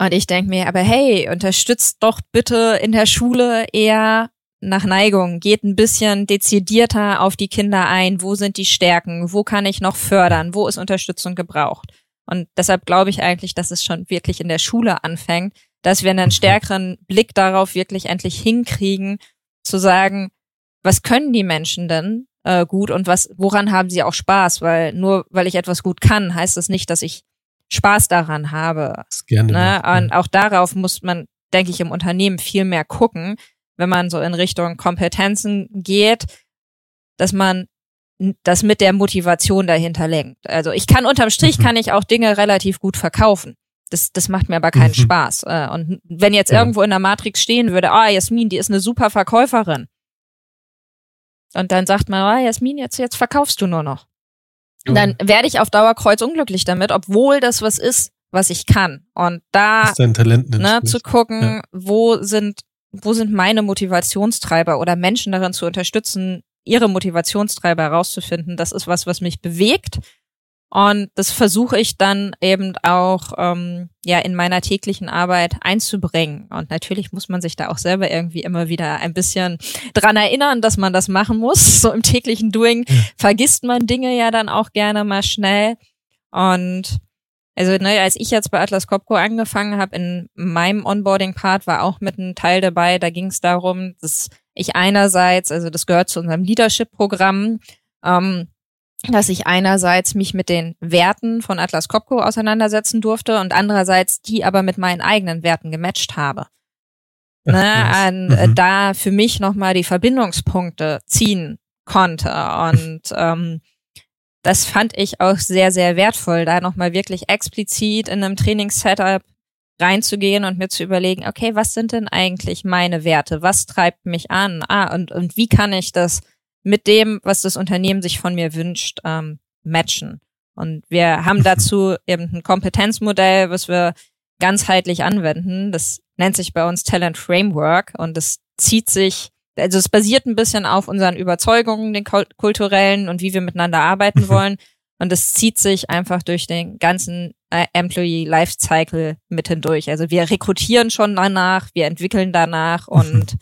[0.00, 5.40] Und ich denke mir, aber hey, unterstützt doch bitte in der Schule eher nach Neigung,
[5.40, 9.80] geht ein bisschen dezidierter auf die Kinder ein, wo sind die Stärken, wo kann ich
[9.80, 11.92] noch fördern, wo ist Unterstützung gebraucht.
[12.26, 16.10] Und deshalb glaube ich eigentlich, dass es schon wirklich in der Schule anfängt, dass wir
[16.10, 16.32] einen mhm.
[16.32, 19.18] stärkeren Blick darauf wirklich endlich hinkriegen,
[19.62, 20.30] zu sagen,
[20.82, 24.60] was können die Menschen denn äh, gut und was, woran haben sie auch Spaß?
[24.62, 27.22] Weil nur weil ich etwas gut kann, heißt das nicht, dass ich
[27.70, 29.04] Spaß daran habe.
[29.26, 29.82] Gerne ne?
[29.96, 33.36] Und auch darauf muss man, denke ich, im Unternehmen viel mehr gucken,
[33.76, 36.24] wenn man so in Richtung Kompetenzen geht,
[37.18, 37.66] dass man
[38.42, 40.48] das mit der Motivation dahinter lenkt.
[40.48, 41.62] Also ich kann unterm Strich mhm.
[41.62, 43.54] kann ich auch Dinge relativ gut verkaufen.
[43.90, 45.02] Das, das macht mir aber keinen mhm.
[45.02, 45.44] Spaß.
[45.44, 46.60] Äh, und wenn jetzt ja.
[46.60, 49.86] irgendwo in der Matrix stehen würde, ah, oh, Jasmin, die ist eine super Verkäuferin.
[51.54, 54.06] Und dann sagt man, ah, Jasmin, jetzt, jetzt verkaufst du nur noch.
[54.86, 54.94] Ja.
[54.94, 59.06] Dann werde ich auf Dauer kreuzunglücklich damit, obwohl das was ist, was ich kann.
[59.14, 61.62] Und da ne, zu gucken, ja.
[61.72, 62.60] wo sind,
[62.92, 68.56] wo sind meine Motivationstreiber oder Menschen darin zu unterstützen, ihre Motivationstreiber herauszufinden.
[68.56, 69.98] Das ist was, was mich bewegt.
[70.70, 76.46] Und das versuche ich dann eben auch ähm, ja in meiner täglichen Arbeit einzubringen.
[76.50, 79.56] Und natürlich muss man sich da auch selber irgendwie immer wieder ein bisschen
[79.94, 81.78] dran erinnern, dass man das machen muss.
[81.88, 82.84] So im täglichen Doing
[83.16, 85.76] vergisst man Dinge ja dann auch gerne mal schnell.
[86.32, 86.98] Und
[87.54, 92.00] also ne, als ich jetzt bei Atlas Copco angefangen habe, in meinem Onboarding-Part war auch
[92.00, 92.98] mit ein Teil dabei.
[92.98, 97.60] Da ging es darum, dass ich einerseits, also das gehört zu unserem Leadership-Programm,
[98.04, 98.48] ähm,
[99.06, 104.44] dass ich einerseits mich mit den Werten von Atlas Copco auseinandersetzen durfte und andererseits die
[104.44, 106.46] aber mit meinen eigenen Werten gematcht habe.
[107.44, 108.54] Ne, und äh, mhm.
[108.54, 112.28] da für mich nochmal die Verbindungspunkte ziehen konnte.
[112.28, 113.62] Und ähm,
[114.42, 119.22] das fand ich auch sehr, sehr wertvoll, da nochmal wirklich explizit in einem Trainingssetup
[119.80, 123.42] reinzugehen und mir zu überlegen, okay, was sind denn eigentlich meine Werte?
[123.42, 124.62] Was treibt mich an?
[124.68, 126.20] Ah, und, und wie kann ich das
[126.62, 130.20] mit dem, was das Unternehmen sich von mir wünscht, ähm, matchen?
[130.54, 133.94] Und wir haben dazu eben ein Kompetenzmodell, was wir
[134.40, 135.72] ganzheitlich anwenden.
[135.72, 140.36] Das nennt sich bei uns Talent Framework und das zieht sich, also es basiert ein
[140.36, 144.56] bisschen auf unseren Überzeugungen, den kulturellen und wie wir miteinander arbeiten wollen.
[145.00, 149.88] Und es zieht sich einfach durch den ganzen äh, Employee Lifecycle mit hindurch.
[149.90, 153.36] Also wir rekrutieren schon danach, wir entwickeln danach und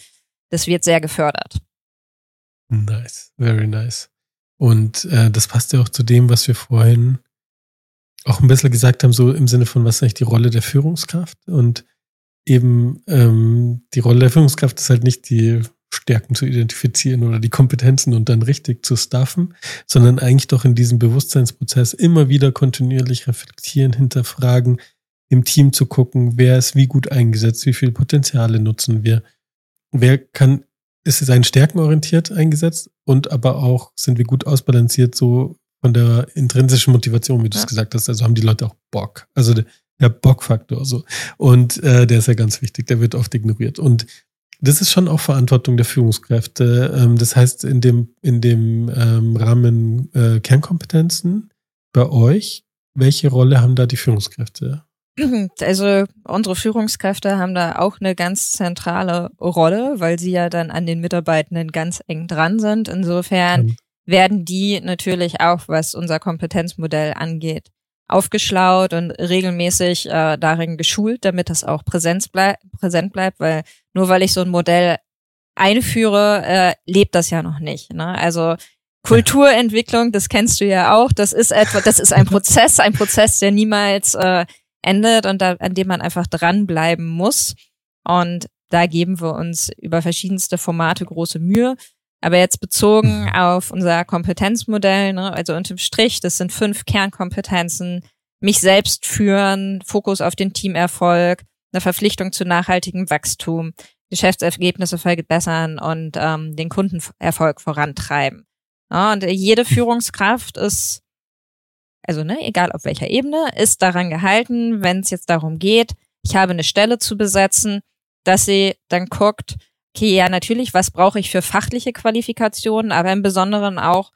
[0.50, 1.58] das wird sehr gefördert.
[2.68, 4.10] Nice, very nice.
[4.58, 7.18] Und äh, das passt ja auch zu dem, was wir vorhin
[8.24, 10.62] auch ein bisschen gesagt haben, so im Sinne von, was ist eigentlich die Rolle der
[10.62, 11.38] Führungskraft?
[11.46, 11.84] Und
[12.44, 17.48] eben ähm, die Rolle der Führungskraft ist halt nicht die Stärken zu identifizieren oder die
[17.48, 19.54] Kompetenzen und dann richtig zu staffen,
[19.86, 24.80] sondern eigentlich doch in diesem Bewusstseinsprozess immer wieder kontinuierlich reflektieren, hinterfragen,
[25.28, 29.22] im Team zu gucken, wer ist wie gut eingesetzt, wie viele Potenziale nutzen wir,
[29.92, 30.64] wer kann,
[31.06, 36.26] ist es ein stärkenorientiert eingesetzt und aber auch sind wir gut ausbalanciert so von der
[36.34, 37.68] intrinsischen Motivation, wie du es ja.
[37.68, 38.08] gesagt hast.
[38.08, 39.28] Also haben die Leute auch Bock.
[39.34, 39.64] Also der,
[40.00, 41.04] der Bockfaktor so.
[41.36, 43.78] Und äh, der ist ja ganz wichtig, der wird oft ignoriert.
[43.78, 44.06] Und
[44.60, 46.92] das ist schon auch Verantwortung der Führungskräfte.
[46.96, 51.50] Ähm, das heißt, in dem, in dem ähm, Rahmen äh, Kernkompetenzen
[51.92, 52.64] bei euch,
[52.94, 54.84] welche Rolle haben da die Führungskräfte?
[55.60, 60.86] Also unsere Führungskräfte haben da auch eine ganz zentrale Rolle, weil sie ja dann an
[60.86, 62.88] den Mitarbeitenden ganz eng dran sind.
[62.88, 63.74] Insofern ja.
[64.04, 67.68] werden die natürlich auch, was unser Kompetenzmodell angeht,
[68.08, 73.62] aufgeschlaut und regelmäßig äh, darin geschult, damit das auch Präsenz blei präsent bleibt, weil
[73.94, 74.96] nur weil ich so ein Modell
[75.56, 77.92] einführe, äh, lebt das ja noch nicht.
[77.92, 78.06] Ne?
[78.06, 78.56] Also
[79.02, 83.38] Kulturentwicklung, das kennst du ja auch, das ist etwa, das ist ein Prozess, ein Prozess,
[83.38, 84.44] der niemals äh,
[84.86, 87.54] endet und da, an dem man einfach dranbleiben muss.
[88.04, 91.76] Und da geben wir uns über verschiedenste Formate große Mühe.
[92.22, 98.02] Aber jetzt bezogen auf unser Kompetenzmodell, ne, also unterm Strich, das sind fünf Kernkompetenzen,
[98.40, 103.72] mich selbst führen, Fokus auf den Teamerfolg, eine Verpflichtung zu nachhaltigem Wachstum,
[104.10, 108.46] Geschäftsergebnisse verbessern und ähm, den Kundenerfolg vorantreiben.
[108.90, 111.02] Ja, und jede Führungskraft ist,
[112.06, 115.92] also ne, egal auf welcher Ebene, ist daran gehalten, wenn es jetzt darum geht,
[116.22, 117.80] ich habe eine Stelle zu besetzen,
[118.24, 119.56] dass sie dann guckt,
[119.94, 124.12] okay, ja, natürlich, was brauche ich für fachliche Qualifikationen, aber im Besonderen auch,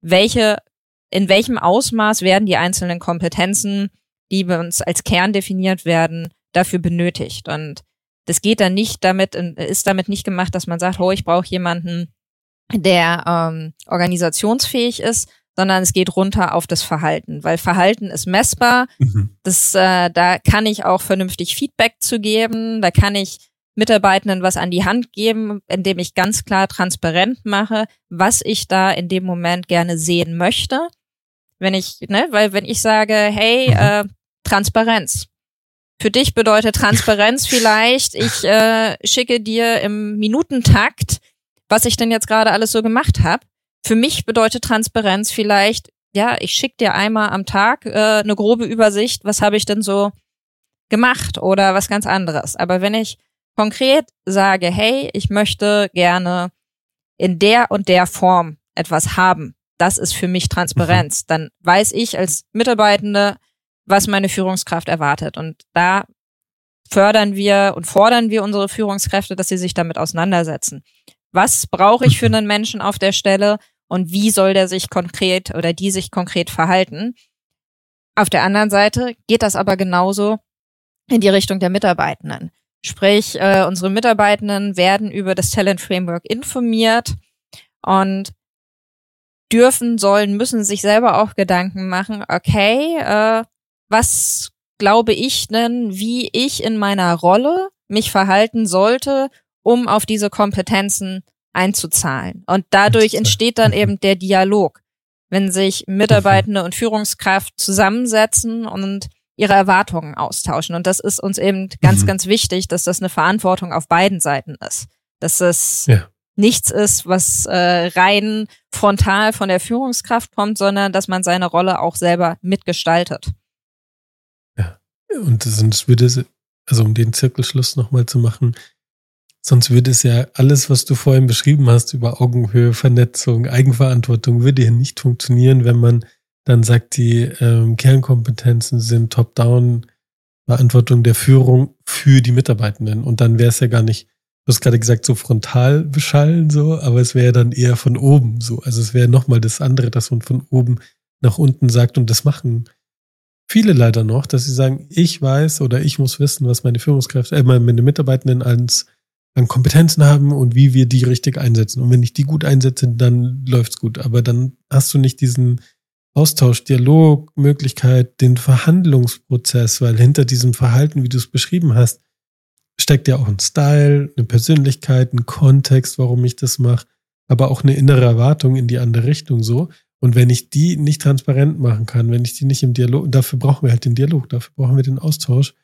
[0.00, 0.58] welche,
[1.10, 3.90] in welchem Ausmaß werden die einzelnen Kompetenzen,
[4.30, 7.48] die bei uns als Kern definiert werden, dafür benötigt.
[7.48, 7.82] Und
[8.26, 11.46] das geht dann nicht damit, ist damit nicht gemacht, dass man sagt, oh, ich brauche
[11.46, 12.12] jemanden,
[12.72, 18.86] der ähm, organisationsfähig ist, sondern es geht runter auf das Verhalten, weil Verhalten ist messbar.
[18.98, 19.36] Mhm.
[19.42, 24.56] Das, äh, da kann ich auch vernünftig Feedback zu geben, da kann ich Mitarbeitenden was
[24.56, 29.24] an die Hand geben, indem ich ganz klar transparent mache, was ich da in dem
[29.24, 30.88] Moment gerne sehen möchte.
[31.58, 33.76] Wenn ich, ne, weil wenn ich sage, hey, mhm.
[33.76, 34.04] äh,
[34.44, 35.28] Transparenz.
[36.00, 41.18] Für dich bedeutet Transparenz vielleicht, ich äh, schicke dir im Minutentakt,
[41.68, 43.46] was ich denn jetzt gerade alles so gemacht habe.
[43.84, 48.64] Für mich bedeutet Transparenz vielleicht, ja, ich schicke dir einmal am Tag äh, eine grobe
[48.64, 50.12] Übersicht, was habe ich denn so
[50.88, 52.54] gemacht oder was ganz anderes.
[52.54, 53.18] Aber wenn ich
[53.56, 56.52] konkret sage, hey, ich möchte gerne
[57.16, 61.26] in der und der Form etwas haben, das ist für mich Transparenz, mhm.
[61.28, 63.36] dann weiß ich als Mitarbeitende,
[63.84, 65.36] was meine Führungskraft erwartet.
[65.36, 66.04] Und da
[66.88, 70.84] fördern wir und fordern wir unsere Führungskräfte, dass sie sich damit auseinandersetzen.
[71.32, 73.56] Was brauche ich für einen Menschen auf der Stelle
[73.92, 77.14] und wie soll der sich konkret oder die sich konkret verhalten?
[78.14, 80.38] Auf der anderen Seite geht das aber genauso
[81.10, 82.52] in die Richtung der Mitarbeitenden.
[82.82, 87.16] Sprich, äh, unsere Mitarbeitenden werden über das Talent Framework informiert
[87.82, 88.32] und
[89.52, 93.44] dürfen, sollen, müssen sich selber auch Gedanken machen, okay, äh,
[93.90, 99.28] was glaube ich denn, wie ich in meiner Rolle mich verhalten sollte,
[99.62, 102.44] um auf diese Kompetenzen einzuzahlen.
[102.46, 104.80] Und dadurch entsteht dann eben der Dialog,
[105.30, 110.74] wenn sich Mitarbeitende und Führungskraft zusammensetzen und ihre Erwartungen austauschen.
[110.74, 112.06] Und das ist uns eben ganz, mhm.
[112.06, 114.86] ganz wichtig, dass das eine Verantwortung auf beiden Seiten ist.
[115.20, 116.08] Dass es ja.
[116.36, 121.80] nichts ist, was äh, rein frontal von der Führungskraft kommt, sondern dass man seine Rolle
[121.80, 123.30] auch selber mitgestaltet.
[124.58, 124.78] Ja,
[125.20, 126.08] und sonst würde
[126.66, 128.54] also um den Zirkelschluss nochmal zu machen,
[129.44, 134.64] sonst würde es ja alles, was du vorhin beschrieben hast über Augenhöhe, Vernetzung, Eigenverantwortung, würde
[134.64, 136.04] ja nicht funktionieren, wenn man
[136.44, 139.86] dann sagt, die ähm, Kernkompetenzen sind Top-Down
[140.46, 143.04] Verantwortung der Führung für die Mitarbeitenden.
[143.04, 144.08] Und dann wäre es ja gar nicht,
[144.44, 148.40] du hast gerade gesagt, so frontal beschallen, so, aber es wäre dann eher von oben
[148.40, 148.58] so.
[148.60, 150.80] Also es wäre nochmal das andere, dass man von oben
[151.20, 152.68] nach unten sagt und das machen
[153.52, 157.36] viele leider noch, dass sie sagen, ich weiß oder ich muss wissen, was meine Führungskräfte,
[157.36, 158.86] äh, meine Mitarbeitenden als
[159.34, 161.82] an Kompetenzen haben und wie wir die richtig einsetzen.
[161.82, 163.98] Und wenn ich die gut einsetze, dann läuft's gut.
[163.98, 165.60] Aber dann hast du nicht diesen
[166.14, 172.00] Austausch, Dialog, Möglichkeit, den Verhandlungsprozess, weil hinter diesem Verhalten, wie du es beschrieben hast,
[172.78, 176.86] steckt ja auch ein Style, eine Persönlichkeit, ein Kontext, warum ich das mache,
[177.28, 179.70] aber auch eine innere Erwartung in die andere Richtung so.
[180.00, 183.38] Und wenn ich die nicht transparent machen kann, wenn ich die nicht im Dialog, dafür
[183.38, 185.54] brauchen wir halt den Dialog, dafür brauchen wir den Austausch,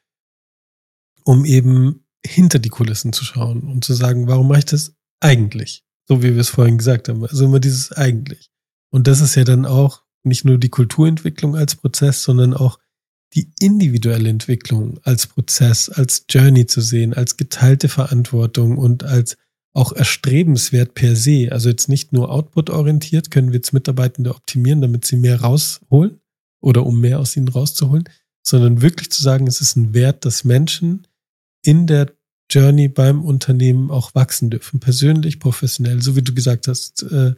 [1.25, 5.83] um eben hinter die Kulissen zu schauen und zu sagen, warum mache ich das eigentlich?
[6.07, 7.25] So wie wir es vorhin gesagt haben.
[7.25, 8.51] Also immer dieses eigentlich.
[8.91, 12.79] Und das ist ja dann auch nicht nur die Kulturentwicklung als Prozess, sondern auch
[13.35, 19.37] die individuelle Entwicklung als Prozess, als Journey zu sehen, als geteilte Verantwortung und als
[19.75, 21.49] auch erstrebenswert per se.
[21.53, 26.21] Also jetzt nicht nur output-orientiert, können wir jetzt Mitarbeitende optimieren, damit sie mehr rausholen
[26.61, 28.09] oder um mehr aus ihnen rauszuholen,
[28.43, 31.07] sondern wirklich zu sagen, es ist ein Wert, dass Menschen
[31.69, 32.11] in der
[32.51, 37.35] Journey beim Unternehmen auch wachsen dürfen, persönlich, professionell, so wie du gesagt hast, äh,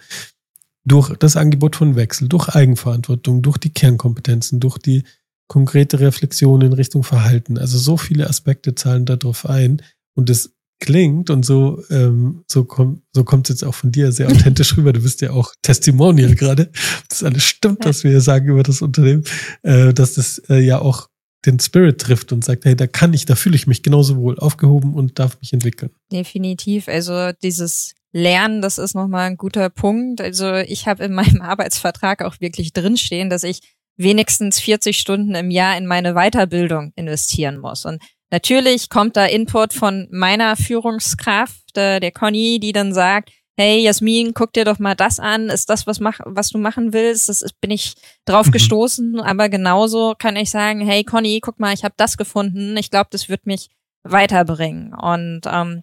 [0.85, 5.03] durch das Angebot von Wechsel, durch Eigenverantwortung, durch die Kernkompetenzen, durch die
[5.49, 7.59] konkrete Reflexion in Richtung Verhalten.
[7.59, 9.83] Also so viele Aspekte zahlen darauf ein
[10.15, 14.13] und es klingt und so ähm, so kommt so kommt es jetzt auch von dir
[14.13, 14.93] sehr authentisch rüber.
[14.93, 16.71] Du bist ja auch Testimonial gerade.
[17.09, 19.25] Das alles stimmt, was wir hier sagen über das Unternehmen,
[19.63, 21.10] äh, dass das äh, ja auch
[21.47, 24.39] den Spirit trifft und sagt, hey, da kann ich, da fühle ich mich genauso wohl
[24.39, 25.91] aufgehoben und darf mich entwickeln.
[26.13, 26.89] Definitiv.
[26.89, 30.21] Also dieses Lernen, das ist nochmal ein guter Punkt.
[30.21, 33.61] Also ich habe in meinem Arbeitsvertrag auch wirklich drinstehen, dass ich
[33.97, 37.85] wenigstens 40 Stunden im Jahr in meine Weiterbildung investieren muss.
[37.85, 43.83] Und natürlich kommt da Input von meiner Führungskraft, äh, der Conny, die dann sagt, hey
[43.83, 47.29] Jasmin, guck dir doch mal das an, ist das, was, mach, was du machen willst?
[47.29, 47.93] Das ist, bin ich
[48.25, 48.53] drauf mhm.
[48.53, 52.91] gestoßen, aber genauso kann ich sagen, hey Conny, guck mal, ich habe das gefunden, ich
[52.91, 53.69] glaube, das wird mich
[54.03, 54.95] weiterbringen.
[54.95, 55.83] Und ähm,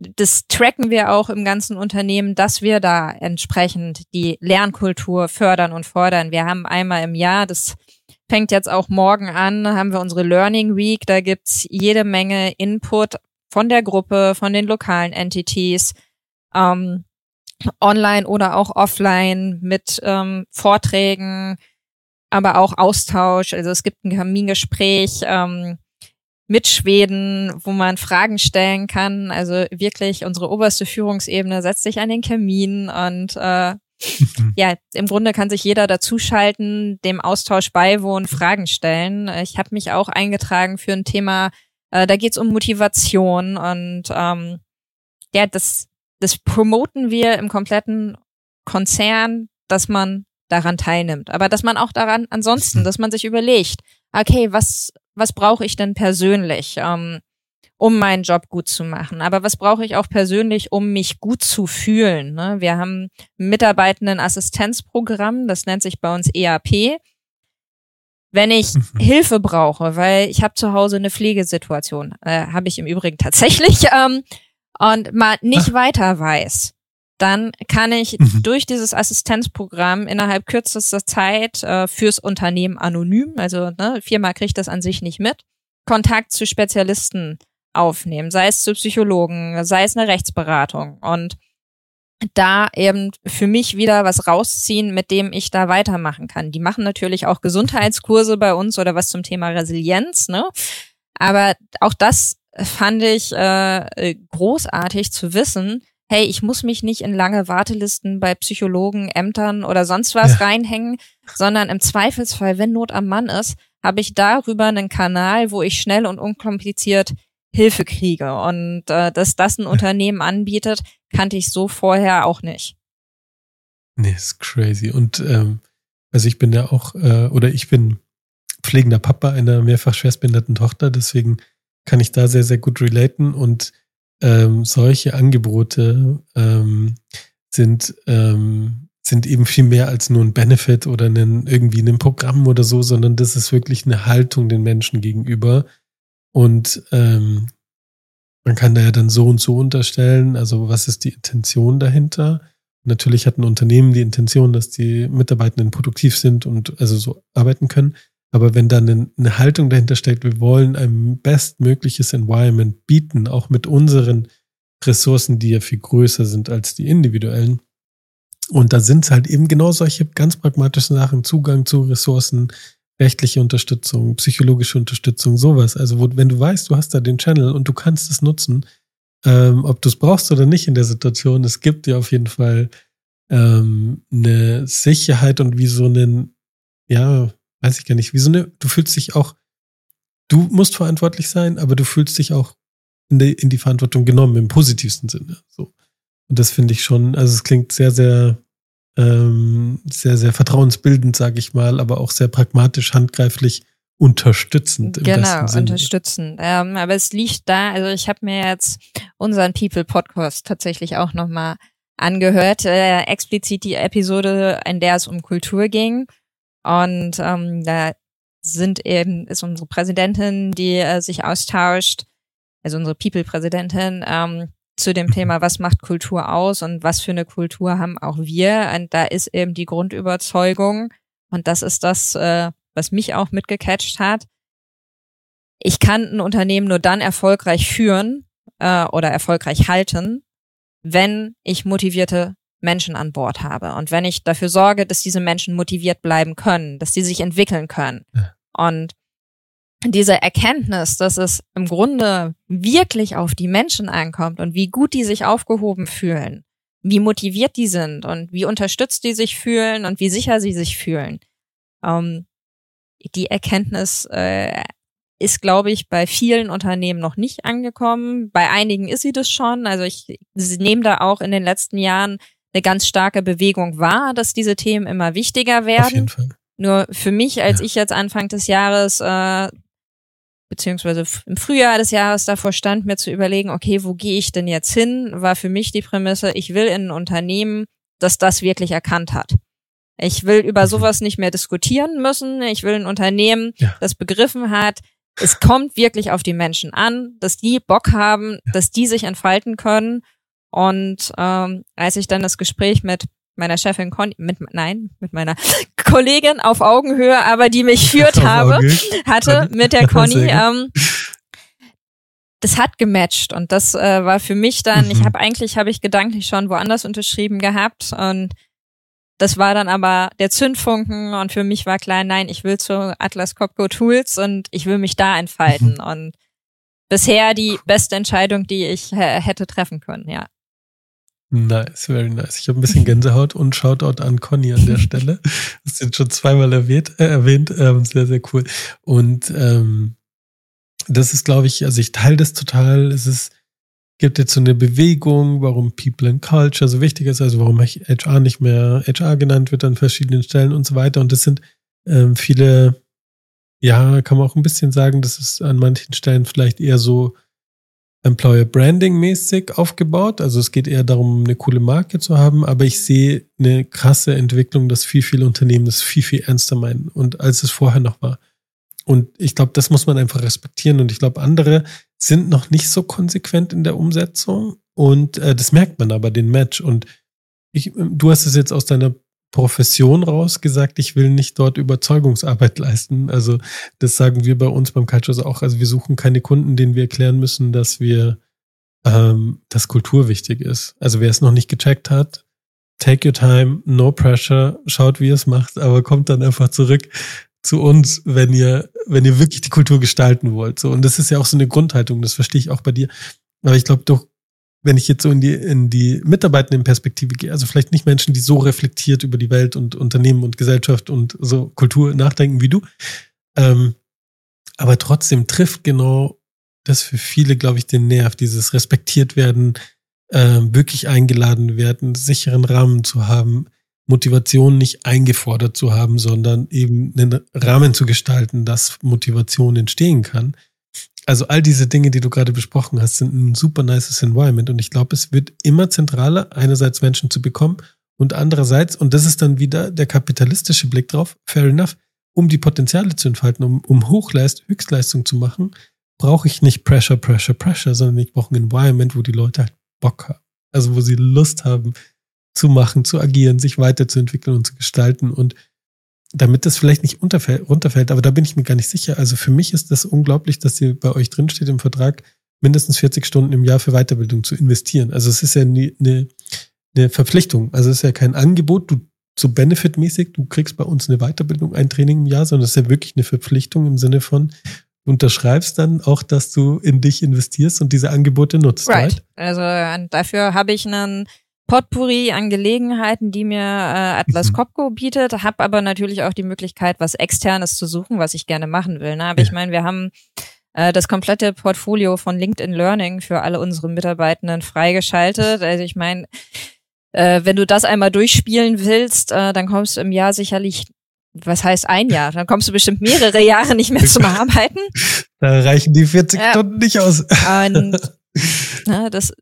[0.00, 5.86] das tracken wir auch im ganzen Unternehmen, dass wir da entsprechend die Lernkultur fördern und
[5.86, 6.32] fordern.
[6.32, 7.76] Wir haben einmal im Jahr, das
[8.28, 11.06] fängt jetzt auch morgen an, haben wir unsere Learning Week.
[11.06, 13.14] Da gibt's jede Menge Input
[13.52, 15.94] von der Gruppe, von den lokalen Entities,
[16.54, 17.04] ähm,
[17.80, 21.56] online oder auch offline mit ähm, Vorträgen,
[22.30, 23.54] aber auch Austausch.
[23.54, 25.78] Also es gibt ein Kamingespräch ähm,
[26.46, 29.30] mit Schweden, wo man Fragen stellen kann.
[29.30, 33.74] Also wirklich, unsere oberste Führungsebene setzt sich an den Kamin und äh,
[34.56, 39.28] ja, im Grunde kann sich jeder dazuschalten, dem Austausch beiwohnen, Fragen stellen.
[39.42, 41.50] Ich habe mich auch eingetragen für ein Thema
[41.94, 44.58] Äh, da geht's um Motivation und ähm,
[45.32, 45.86] ja, das,
[46.20, 48.16] das promoten wir im kompletten
[48.64, 51.30] Konzern, dass man daran teilnimmt.
[51.30, 53.80] Aber dass man auch daran ansonsten, dass man sich überlegt,
[54.12, 56.76] okay, was, was brauche ich denn persönlich?
[56.78, 57.20] Ähm,
[57.76, 59.20] um meinen Job gut zu machen.
[59.20, 62.34] Aber was brauche ich auch persönlich, um mich gut zu fühlen?
[62.34, 62.60] Ne?
[62.60, 66.98] Wir haben ein Mitarbeitenden-Assistenzprogramm, das nennt sich bei uns EAP.
[68.30, 68.72] Wenn ich.
[68.98, 73.88] Hilfe brauche, weil ich habe zu Hause eine Pflegesituation, äh, habe ich im Übrigen tatsächlich,
[73.92, 74.22] ähm,
[74.92, 75.74] und mal nicht Ach.
[75.74, 76.74] weiter weiß,
[77.18, 78.42] dann kann ich mhm.
[78.42, 84.68] durch dieses Assistenzprogramm innerhalb kürzester Zeit äh, fürs Unternehmen anonym, also ne, Firma kriegt das
[84.68, 85.42] an sich nicht mit,
[85.86, 87.38] Kontakt zu Spezialisten
[87.72, 91.36] aufnehmen, sei es zu Psychologen, sei es eine Rechtsberatung und
[92.34, 96.52] da eben für mich wieder was rausziehen, mit dem ich da weitermachen kann.
[96.52, 100.48] Die machen natürlich auch Gesundheitskurse bei uns oder was zum Thema Resilienz, ne?
[101.18, 105.82] Aber auch das fand ich äh, großartig zu wissen.
[106.08, 110.46] Hey, ich muss mich nicht in lange Wartelisten bei Psychologen, Ämtern oder sonst was ja.
[110.46, 110.98] reinhängen,
[111.34, 115.80] sondern im Zweifelsfall, wenn Not am Mann ist, habe ich darüber einen Kanal, wo ich
[115.80, 117.14] schnell und unkompliziert
[117.54, 118.34] Hilfe kriege.
[118.40, 120.80] Und äh, dass das ein Unternehmen anbietet,
[121.14, 122.76] kannte ich so vorher auch nicht.
[123.96, 124.90] Nee, ist crazy.
[124.90, 125.60] Und ähm,
[126.12, 127.98] also ich bin ja auch, äh, oder ich bin
[128.62, 131.36] pflegender Papa einer mehrfach schwerstbehinderten Tochter, deswegen
[131.84, 133.34] kann ich da sehr, sehr gut relaten.
[133.34, 133.72] Und
[134.22, 136.96] ähm, solche Angebote ähm,
[137.54, 142.46] sind, ähm, sind eben viel mehr als nur ein Benefit oder einen, irgendwie ein Programm
[142.46, 145.66] oder so, sondern das ist wirklich eine Haltung den Menschen gegenüber,
[146.34, 147.46] und ähm,
[148.44, 152.42] man kann da ja dann so und so unterstellen, also was ist die Intention dahinter?
[152.82, 157.68] Natürlich hat ein Unternehmen die Intention, dass die Mitarbeitenden produktiv sind und also so arbeiten
[157.68, 157.96] können.
[158.34, 163.68] Aber wenn dann eine, Haltung dahinter steckt, wir wollen ein bestmögliches Environment bieten, auch mit
[163.68, 164.26] unseren
[164.84, 167.62] Ressourcen, die ja viel größer sind als die individuellen.
[168.48, 172.48] Und da sind es halt eben genau solche ganz pragmatischen Sachen, Zugang zu Ressourcen,
[173.00, 175.76] rechtliche Unterstützung, psychologische Unterstützung, sowas.
[175.76, 178.66] Also wo, wenn du weißt, du hast da den Channel und du kannst es nutzen,
[179.24, 182.26] ähm, ob du es brauchst oder nicht in der Situation, es gibt dir auf jeden
[182.26, 182.68] Fall
[183.30, 186.34] ähm, eine Sicherheit und wie so einen,
[186.88, 187.32] ja,
[187.64, 189.34] weiß ich gar nicht, wie so eine, du fühlst dich auch,
[190.28, 192.56] du musst verantwortlich sein, aber du fühlst dich auch
[193.10, 195.38] in die, in die Verantwortung genommen, im positivsten Sinne.
[195.48, 195.72] So.
[196.28, 198.38] Und das finde ich schon, also es klingt sehr, sehr
[198.96, 203.64] ähm, sehr, sehr vertrauensbildend, sage ich mal, aber auch sehr pragmatisch, handgreiflich
[203.98, 204.98] unterstützend.
[204.98, 206.38] Im genau, unterstützend.
[206.40, 208.78] Ähm, aber es liegt da, also ich habe mir jetzt
[209.16, 211.56] unseren People Podcast tatsächlich auch nochmal
[211.96, 216.06] angehört, äh, explizit die Episode, in der es um Kultur ging.
[216.64, 217.92] Und ähm, da
[218.40, 222.04] sind eben, ist unsere Präsidentin, die äh, sich austauscht,
[222.62, 227.24] also unsere People-Präsidentin, ähm, zu dem Thema, was macht Kultur aus und was für eine
[227.24, 228.72] Kultur haben auch wir.
[228.74, 230.92] Und da ist eben die Grundüberzeugung,
[231.30, 234.26] und das ist das, äh, was mich auch mitgecatcht hat.
[235.58, 240.24] Ich kann ein Unternehmen nur dann erfolgreich führen äh, oder erfolgreich halten,
[240.82, 242.34] wenn ich motivierte
[242.64, 246.80] Menschen an Bord habe und wenn ich dafür sorge, dass diese Menschen motiviert bleiben können,
[246.80, 248.04] dass sie sich entwickeln können.
[248.14, 248.34] Ja.
[248.56, 248.94] Und
[249.86, 255.04] diese Erkenntnis, dass es im Grunde wirklich auf die Menschen ankommt und wie gut die
[255.04, 256.44] sich aufgehoben fühlen,
[256.82, 260.78] wie motiviert die sind und wie unterstützt die sich fühlen und wie sicher sie sich
[260.78, 261.20] fühlen.
[261.84, 262.26] Ähm,
[263.14, 264.62] die Erkenntnis äh,
[265.18, 268.30] ist, glaube ich, bei vielen Unternehmen noch nicht angekommen.
[268.30, 269.66] Bei einigen ist sie das schon.
[269.66, 272.18] Also ich nehme da auch in den letzten Jahren
[272.54, 275.84] eine ganz starke Bewegung wahr, dass diese Themen immer wichtiger werden.
[275.84, 276.28] Auf jeden Fall.
[276.56, 277.66] Nur für mich, als ja.
[277.66, 279.48] ich jetzt Anfang des Jahres äh,
[280.48, 284.46] beziehungsweise im Frühjahr des Jahres davor stand, mir zu überlegen, okay, wo gehe ich denn
[284.46, 287.64] jetzt hin, war für mich die Prämisse, ich will in ein Unternehmen,
[287.98, 289.34] das das wirklich erkannt hat.
[289.96, 290.68] Ich will über mhm.
[290.68, 292.42] sowas nicht mehr diskutieren müssen.
[292.42, 293.74] Ich will ein Unternehmen, ja.
[293.80, 294.80] das begriffen hat,
[295.20, 299.56] es kommt wirklich auf die Menschen an, dass die Bock haben, dass die sich entfalten
[299.56, 300.02] können.
[300.54, 305.34] Und ähm, als ich dann das Gespräch mit meiner Chefin Conny, mit, nein, mit meiner
[305.84, 308.60] Kollegin auf Augenhöhe, aber die mich führt habe,
[309.04, 310.28] hatte mit der Conny.
[310.28, 310.70] Ähm,
[312.38, 314.90] das hat gematcht und das äh, war für mich dann, mhm.
[314.92, 318.32] ich habe eigentlich, habe ich gedanklich schon woanders unterschrieben gehabt und
[319.18, 322.94] das war dann aber der Zündfunken und für mich war klar, nein, ich will zu
[323.00, 325.84] Atlas Copco Tools und ich will mich da entfalten mhm.
[325.84, 326.14] und
[326.88, 330.26] bisher die beste Entscheidung, die ich hätte treffen können, ja.
[331.34, 332.38] Nice, very nice.
[332.38, 335.18] Ich habe ein bisschen Gänsehaut und Shoutout an Conny an der Stelle.
[335.64, 337.52] Das sind schon zweimal erwähnt, äh, erwähnt.
[337.58, 338.44] Ähm, sehr, sehr cool.
[338.82, 339.96] Und ähm,
[340.86, 342.92] das ist, glaube ich, also ich teile das total.
[342.92, 343.32] Es ist,
[343.98, 348.20] gibt jetzt so eine Bewegung, warum People and Culture so wichtig ist, also warum HR
[348.20, 351.00] nicht mehr HR genannt wird an verschiedenen Stellen und so weiter.
[351.00, 351.40] Und das sind
[351.86, 352.80] ähm, viele,
[353.60, 357.16] ja, kann man auch ein bisschen sagen, das ist an manchen Stellen vielleicht eher so
[358.04, 360.20] Employer Branding mäßig aufgebaut.
[360.20, 364.14] Also es geht eher darum, eine coole Marke zu haben, aber ich sehe eine krasse
[364.14, 368.00] Entwicklung, dass viel, viele Unternehmen das viel, viel ernster meinen und als es vorher noch
[368.02, 368.18] war.
[368.84, 370.80] Und ich glaube, das muss man einfach respektieren.
[370.80, 371.64] Und ich glaube, andere
[371.98, 374.56] sind noch nicht so konsequent in der Umsetzung.
[374.74, 376.60] Und äh, das merkt man aber, den Match.
[376.60, 376.84] Und
[377.52, 378.94] ich, du hast es jetzt aus deiner
[379.34, 383.10] Profession raus gesagt, ich will nicht dort Überzeugungsarbeit leisten.
[383.10, 383.38] Also
[383.80, 385.42] das sagen wir bei uns beim Cultures auch.
[385.42, 388.18] Also wir suchen keine Kunden, denen wir erklären müssen, dass wir,
[388.84, 390.76] ähm, dass Kultur wichtig ist.
[390.78, 392.24] Also wer es noch nicht gecheckt hat,
[392.78, 396.88] take your time, no pressure, schaut, wie ihr es macht, aber kommt dann einfach zurück
[397.42, 400.60] zu uns, wenn ihr, wenn ihr wirklich die Kultur gestalten wollt.
[400.60, 402.86] So, und das ist ja auch so eine Grundhaltung, das verstehe ich auch bei dir.
[403.42, 404.06] Aber ich glaube doch,
[404.64, 408.14] wenn ich jetzt so in die, in die mitarbeitenden Perspektive gehe, also vielleicht nicht Menschen,
[408.14, 412.48] die so reflektiert über die Welt und Unternehmen und Gesellschaft und so Kultur nachdenken wie
[412.48, 412.62] du,
[413.36, 413.74] ähm,
[414.56, 416.18] aber trotzdem trifft genau
[416.64, 419.54] das für viele, glaube ich, den Nerv, dieses respektiert werden,
[420.08, 423.46] äh, wirklich eingeladen werden, sicheren Rahmen zu haben,
[423.86, 430.34] Motivation nicht eingefordert zu haben, sondern eben einen Rahmen zu gestalten, dass Motivation entstehen kann
[431.06, 434.58] also all diese Dinge, die du gerade besprochen hast, sind ein super nices Environment und
[434.58, 437.58] ich glaube, es wird immer zentraler, einerseits Menschen zu bekommen
[437.98, 441.76] und andererseits, und das ist dann wieder der kapitalistische Blick drauf, fair enough,
[442.14, 445.50] um die Potenziale zu entfalten, um, um Hochleist, Höchstleistung zu machen,
[445.98, 449.54] brauche ich nicht Pressure, Pressure, Pressure, sondern ich brauche ein Environment, wo die Leute halt
[449.80, 450.20] Bock haben.
[450.52, 451.74] Also wo sie Lust haben
[452.34, 455.34] zu machen, zu agieren, sich weiterzuentwickeln und zu gestalten und
[456.14, 458.98] damit das vielleicht nicht runterfällt, aber da bin ich mir gar nicht sicher.
[458.98, 462.02] Also für mich ist das unglaublich, dass hier bei euch drinsteht im Vertrag,
[462.40, 464.92] mindestens 40 Stunden im Jahr für Weiterbildung zu investieren.
[464.92, 466.08] Also es ist ja eine, eine,
[466.76, 467.52] eine Verpflichtung.
[467.52, 468.80] Also es ist ja kein Angebot, du
[469.18, 472.64] so benefitmäßig, du kriegst bei uns eine Weiterbildung, ein Training im Jahr, sondern es ist
[472.64, 474.32] ja wirklich eine Verpflichtung im Sinne von,
[474.84, 478.68] du unterschreibst dann auch, dass du in dich investierst und diese Angebote nutzt.
[478.68, 478.92] Right.
[478.92, 479.04] right?
[479.16, 481.06] Also dafür habe ich einen
[481.46, 484.32] Potpourri an Gelegenheiten, die mir äh, Atlas mhm.
[484.34, 488.46] Copco bietet, habe aber natürlich auch die Möglichkeit, was externes zu suchen, was ich gerne
[488.46, 488.96] machen will.
[488.96, 489.04] Ne?
[489.04, 489.26] Aber ja.
[489.26, 489.90] ich meine, wir haben
[490.54, 495.42] äh, das komplette Portfolio von LinkedIn Learning für alle unsere Mitarbeitenden freigeschaltet.
[495.42, 496.06] Also ich meine,
[496.92, 500.66] äh, wenn du das einmal durchspielen willst, äh, dann kommst du im Jahr sicherlich
[501.14, 502.10] was heißt ein Jahr?
[502.10, 504.58] Dann kommst du bestimmt mehrere Jahre nicht mehr zum Arbeiten.
[505.20, 506.30] Da reichen die 40 ja.
[506.30, 507.00] Stunden nicht aus.
[507.00, 507.78] Und
[508.66, 509.12] na, ne, das,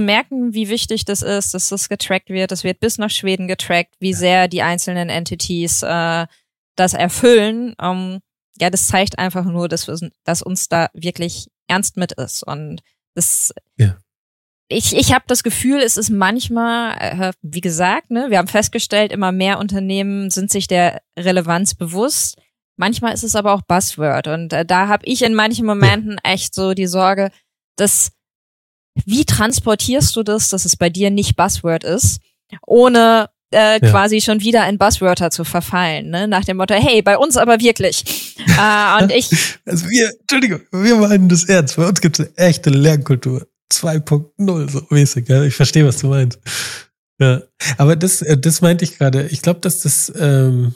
[0.00, 2.50] zu merken, wie wichtig das ist, dass das getrackt wird.
[2.50, 6.26] Das wird bis nach Schweden getrackt, wie sehr die einzelnen Entities äh,
[6.74, 7.74] das erfüllen.
[7.74, 8.20] Um,
[8.58, 12.42] ja, das zeigt einfach nur, dass, wir, dass uns da wirklich ernst mit ist.
[12.42, 12.80] Und
[13.14, 13.98] das, ja.
[14.68, 19.12] ich, ich habe das Gefühl, es ist manchmal, äh, wie gesagt, ne, wir haben festgestellt,
[19.12, 22.38] immer mehr Unternehmen sind sich der Relevanz bewusst.
[22.76, 24.28] Manchmal ist es aber auch Buzzword.
[24.28, 27.30] Und äh, da habe ich in manchen Momenten echt so die Sorge,
[27.76, 28.12] dass
[29.04, 32.20] wie transportierst du das, dass es bei dir nicht Buzzword ist,
[32.66, 33.90] ohne äh, ja.
[33.90, 36.28] quasi schon wieder in Buzzwörter zu verfallen, ne?
[36.28, 38.36] Nach dem Motto, hey, bei uns aber wirklich.
[38.38, 39.30] äh, und ich.
[39.66, 41.76] Also wir, Entschuldigung, wir meinen das ernst.
[41.76, 43.46] Bei uns gibt es eine echte Lernkultur.
[43.72, 45.44] 2.0, so mäßig, ja.
[45.44, 46.40] Ich verstehe, was du meinst.
[47.20, 47.42] Ja.
[47.76, 49.28] Aber das, äh, das meinte ich gerade.
[49.28, 50.74] Ich glaube, dass das, ähm,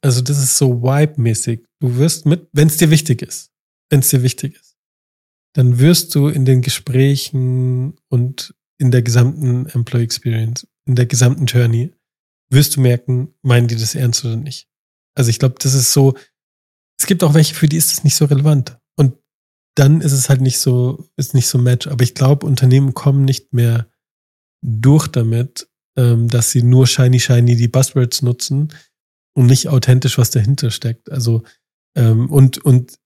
[0.00, 1.60] also das ist so Vibe-mäßig.
[1.80, 3.50] Du wirst mit, wenn es dir wichtig ist.
[3.90, 4.71] Wenn es dir wichtig ist
[5.54, 11.46] dann wirst du in den Gesprächen und in der gesamten Employee Experience, in der gesamten
[11.46, 11.92] Journey,
[12.50, 14.68] wirst du merken, meinen die das ernst oder nicht.
[15.14, 16.14] Also ich glaube, das ist so,
[16.98, 18.78] es gibt auch welche, für die ist das nicht so relevant.
[18.96, 19.18] Und
[19.76, 21.86] dann ist es halt nicht so, ist nicht so Match.
[21.86, 23.90] Aber ich glaube, Unternehmen kommen nicht mehr
[24.64, 28.72] durch damit, ähm, dass sie nur shiny, shiny die Buzzwords nutzen
[29.34, 31.10] und nicht authentisch, was dahinter steckt.
[31.10, 31.42] Also,
[31.96, 32.98] ähm, und, und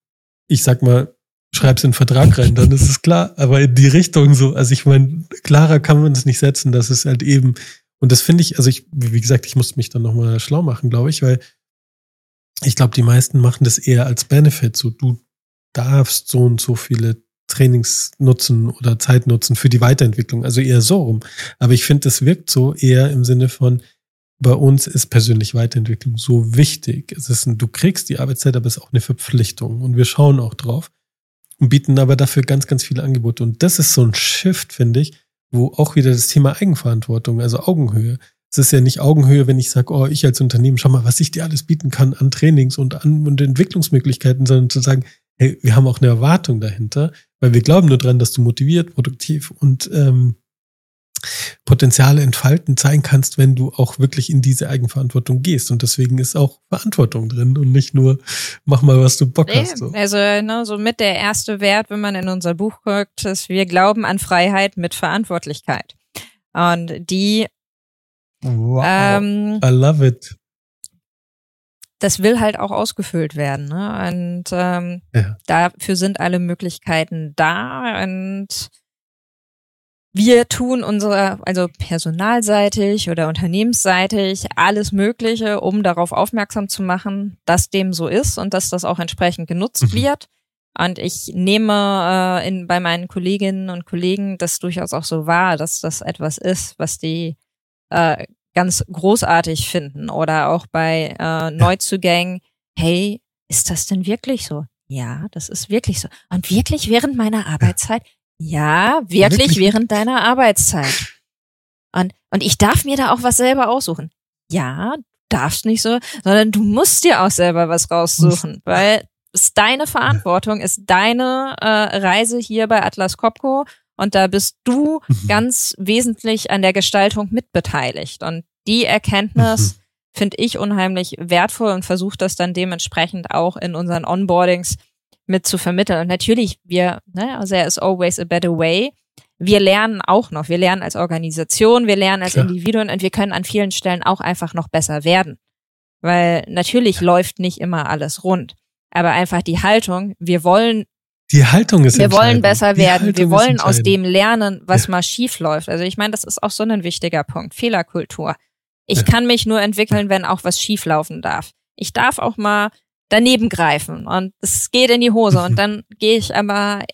[0.48, 1.15] ich sag mal,
[1.54, 3.34] schreib's in den Vertrag rein, dann ist es klar.
[3.36, 6.90] Aber in die Richtung so, also ich meine, klarer kann man es nicht setzen, das
[6.90, 7.54] ist halt eben,
[7.98, 10.90] und das finde ich, also ich, wie gesagt, ich muss mich dann nochmal schlau machen,
[10.90, 11.40] glaube ich, weil
[12.62, 14.76] ich glaube, die meisten machen das eher als Benefit.
[14.76, 15.20] So, du
[15.72, 20.44] darfst so und so viele Trainings nutzen oder Zeit nutzen für die Weiterentwicklung.
[20.44, 21.20] Also eher so rum.
[21.58, 23.82] Aber ich finde, das wirkt so eher im Sinne von,
[24.38, 27.12] bei uns ist persönlich Weiterentwicklung so wichtig.
[27.12, 29.80] Es ist ein, du kriegst die Arbeitszeit, aber es ist auch eine Verpflichtung.
[29.82, 30.90] Und wir schauen auch drauf
[31.58, 33.42] und bieten aber dafür ganz, ganz viele Angebote.
[33.42, 35.14] Und das ist so ein Shift, finde ich,
[35.50, 38.18] wo auch wieder das Thema Eigenverantwortung, also Augenhöhe.
[38.50, 41.20] Es ist ja nicht Augenhöhe, wenn ich sage, oh, ich als Unternehmen, schau mal, was
[41.20, 45.04] ich dir alles bieten kann an Trainings und an und Entwicklungsmöglichkeiten, sondern zu sagen,
[45.38, 48.94] hey, wir haben auch eine Erwartung dahinter, weil wir glauben nur dran, dass du motiviert,
[48.94, 50.36] produktiv und ähm,
[51.64, 55.70] Potenziale entfalten zeigen kannst, wenn du auch wirklich in diese Eigenverantwortung gehst.
[55.70, 58.18] Und deswegen ist auch Verantwortung drin und nicht nur
[58.64, 59.78] mach mal, was du Bock nee, hast.
[59.78, 59.92] So.
[59.92, 63.66] Also ne, so mit der erste Wert, wenn man in unser Buch guckt, ist, wir
[63.66, 65.94] glauben an Freiheit mit Verantwortlichkeit.
[66.52, 67.46] Und die
[68.42, 70.36] Wow, ähm, I love it.
[71.98, 73.66] Das will halt auch ausgefüllt werden.
[73.66, 74.08] Ne?
[74.08, 75.36] Und ähm, ja.
[75.46, 78.02] dafür sind alle Möglichkeiten da.
[78.02, 78.68] Und
[80.16, 87.68] wir tun unsere, also personalseitig oder unternehmensseitig, alles Mögliche, um darauf aufmerksam zu machen, dass
[87.68, 89.92] dem so ist und dass das auch entsprechend genutzt mhm.
[89.92, 90.28] wird.
[90.78, 95.56] Und ich nehme äh, in, bei meinen Kolleginnen und Kollegen das durchaus auch so wahr,
[95.56, 97.36] dass das etwas ist, was die
[97.90, 100.08] äh, ganz großartig finden.
[100.08, 102.40] Oder auch bei äh, Neuzugängen,
[102.78, 104.64] hey, ist das denn wirklich so?
[104.88, 106.08] Ja, das ist wirklich so.
[106.30, 108.02] Und wirklich während meiner Arbeitszeit?
[108.38, 109.58] Ja, wirklich, wirklich?
[109.58, 111.14] während deiner Arbeitszeit.
[111.92, 114.10] Und, und ich darf mir da auch was selber aussuchen.
[114.50, 114.94] Ja,
[115.28, 120.60] darfst nicht so, sondern du musst dir auch selber was raussuchen, weil es deine Verantwortung,
[120.60, 123.64] ist deine äh, Reise hier bei Atlas Copco
[123.96, 125.28] und da bist du mhm.
[125.28, 128.22] ganz wesentlich an der Gestaltung mitbeteiligt.
[128.22, 129.80] Und die Erkenntnis mhm.
[130.12, 134.76] finde ich unheimlich wertvoll und versuche das dann dementsprechend auch in unseren Onboardings
[135.26, 136.00] mit zu vermitteln.
[136.00, 138.92] Und natürlich, wir, ne, also there is always a better way.
[139.38, 140.48] Wir lernen auch noch.
[140.48, 142.48] Wir lernen als Organisation, wir lernen als Klar.
[142.48, 145.38] Individuen und wir können an vielen Stellen auch einfach noch besser werden.
[146.00, 148.54] Weil natürlich läuft nicht immer alles rund.
[148.90, 150.84] Aber einfach die Haltung, wir wollen
[151.32, 153.16] die Haltung ist Wir wollen besser werden.
[153.16, 154.92] Wir wollen aus dem lernen, was ja.
[154.92, 155.68] mal schief läuft.
[155.68, 157.54] Also ich meine, das ist auch so ein wichtiger Punkt.
[157.54, 158.36] Fehlerkultur.
[158.86, 159.04] Ich ja.
[159.04, 161.50] kann mich nur entwickeln, wenn auch was schief laufen darf.
[161.74, 162.70] Ich darf auch mal
[163.08, 166.84] daneben greifen und es geht in die Hose und dann gehe ich aber,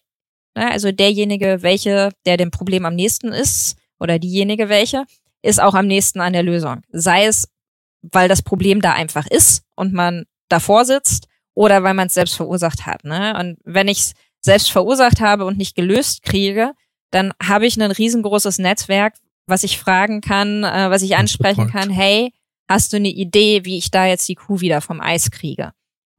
[0.54, 5.04] na, ne, also derjenige, welche, der dem Problem am nächsten ist oder diejenige welche,
[5.42, 6.82] ist auch am nächsten an der Lösung.
[6.90, 7.48] Sei es,
[8.02, 12.36] weil das Problem da einfach ist und man davor sitzt oder weil man es selbst
[12.36, 13.04] verursacht hat.
[13.04, 13.36] Ne?
[13.38, 16.72] Und wenn ich es selbst verursacht habe und nicht gelöst kriege,
[17.10, 19.14] dann habe ich ein riesengroßes Netzwerk,
[19.46, 21.90] was ich fragen kann, äh, was ich ansprechen kann.
[21.90, 22.32] Hey,
[22.68, 25.72] hast du eine Idee, wie ich da jetzt die Kuh wieder vom Eis kriege?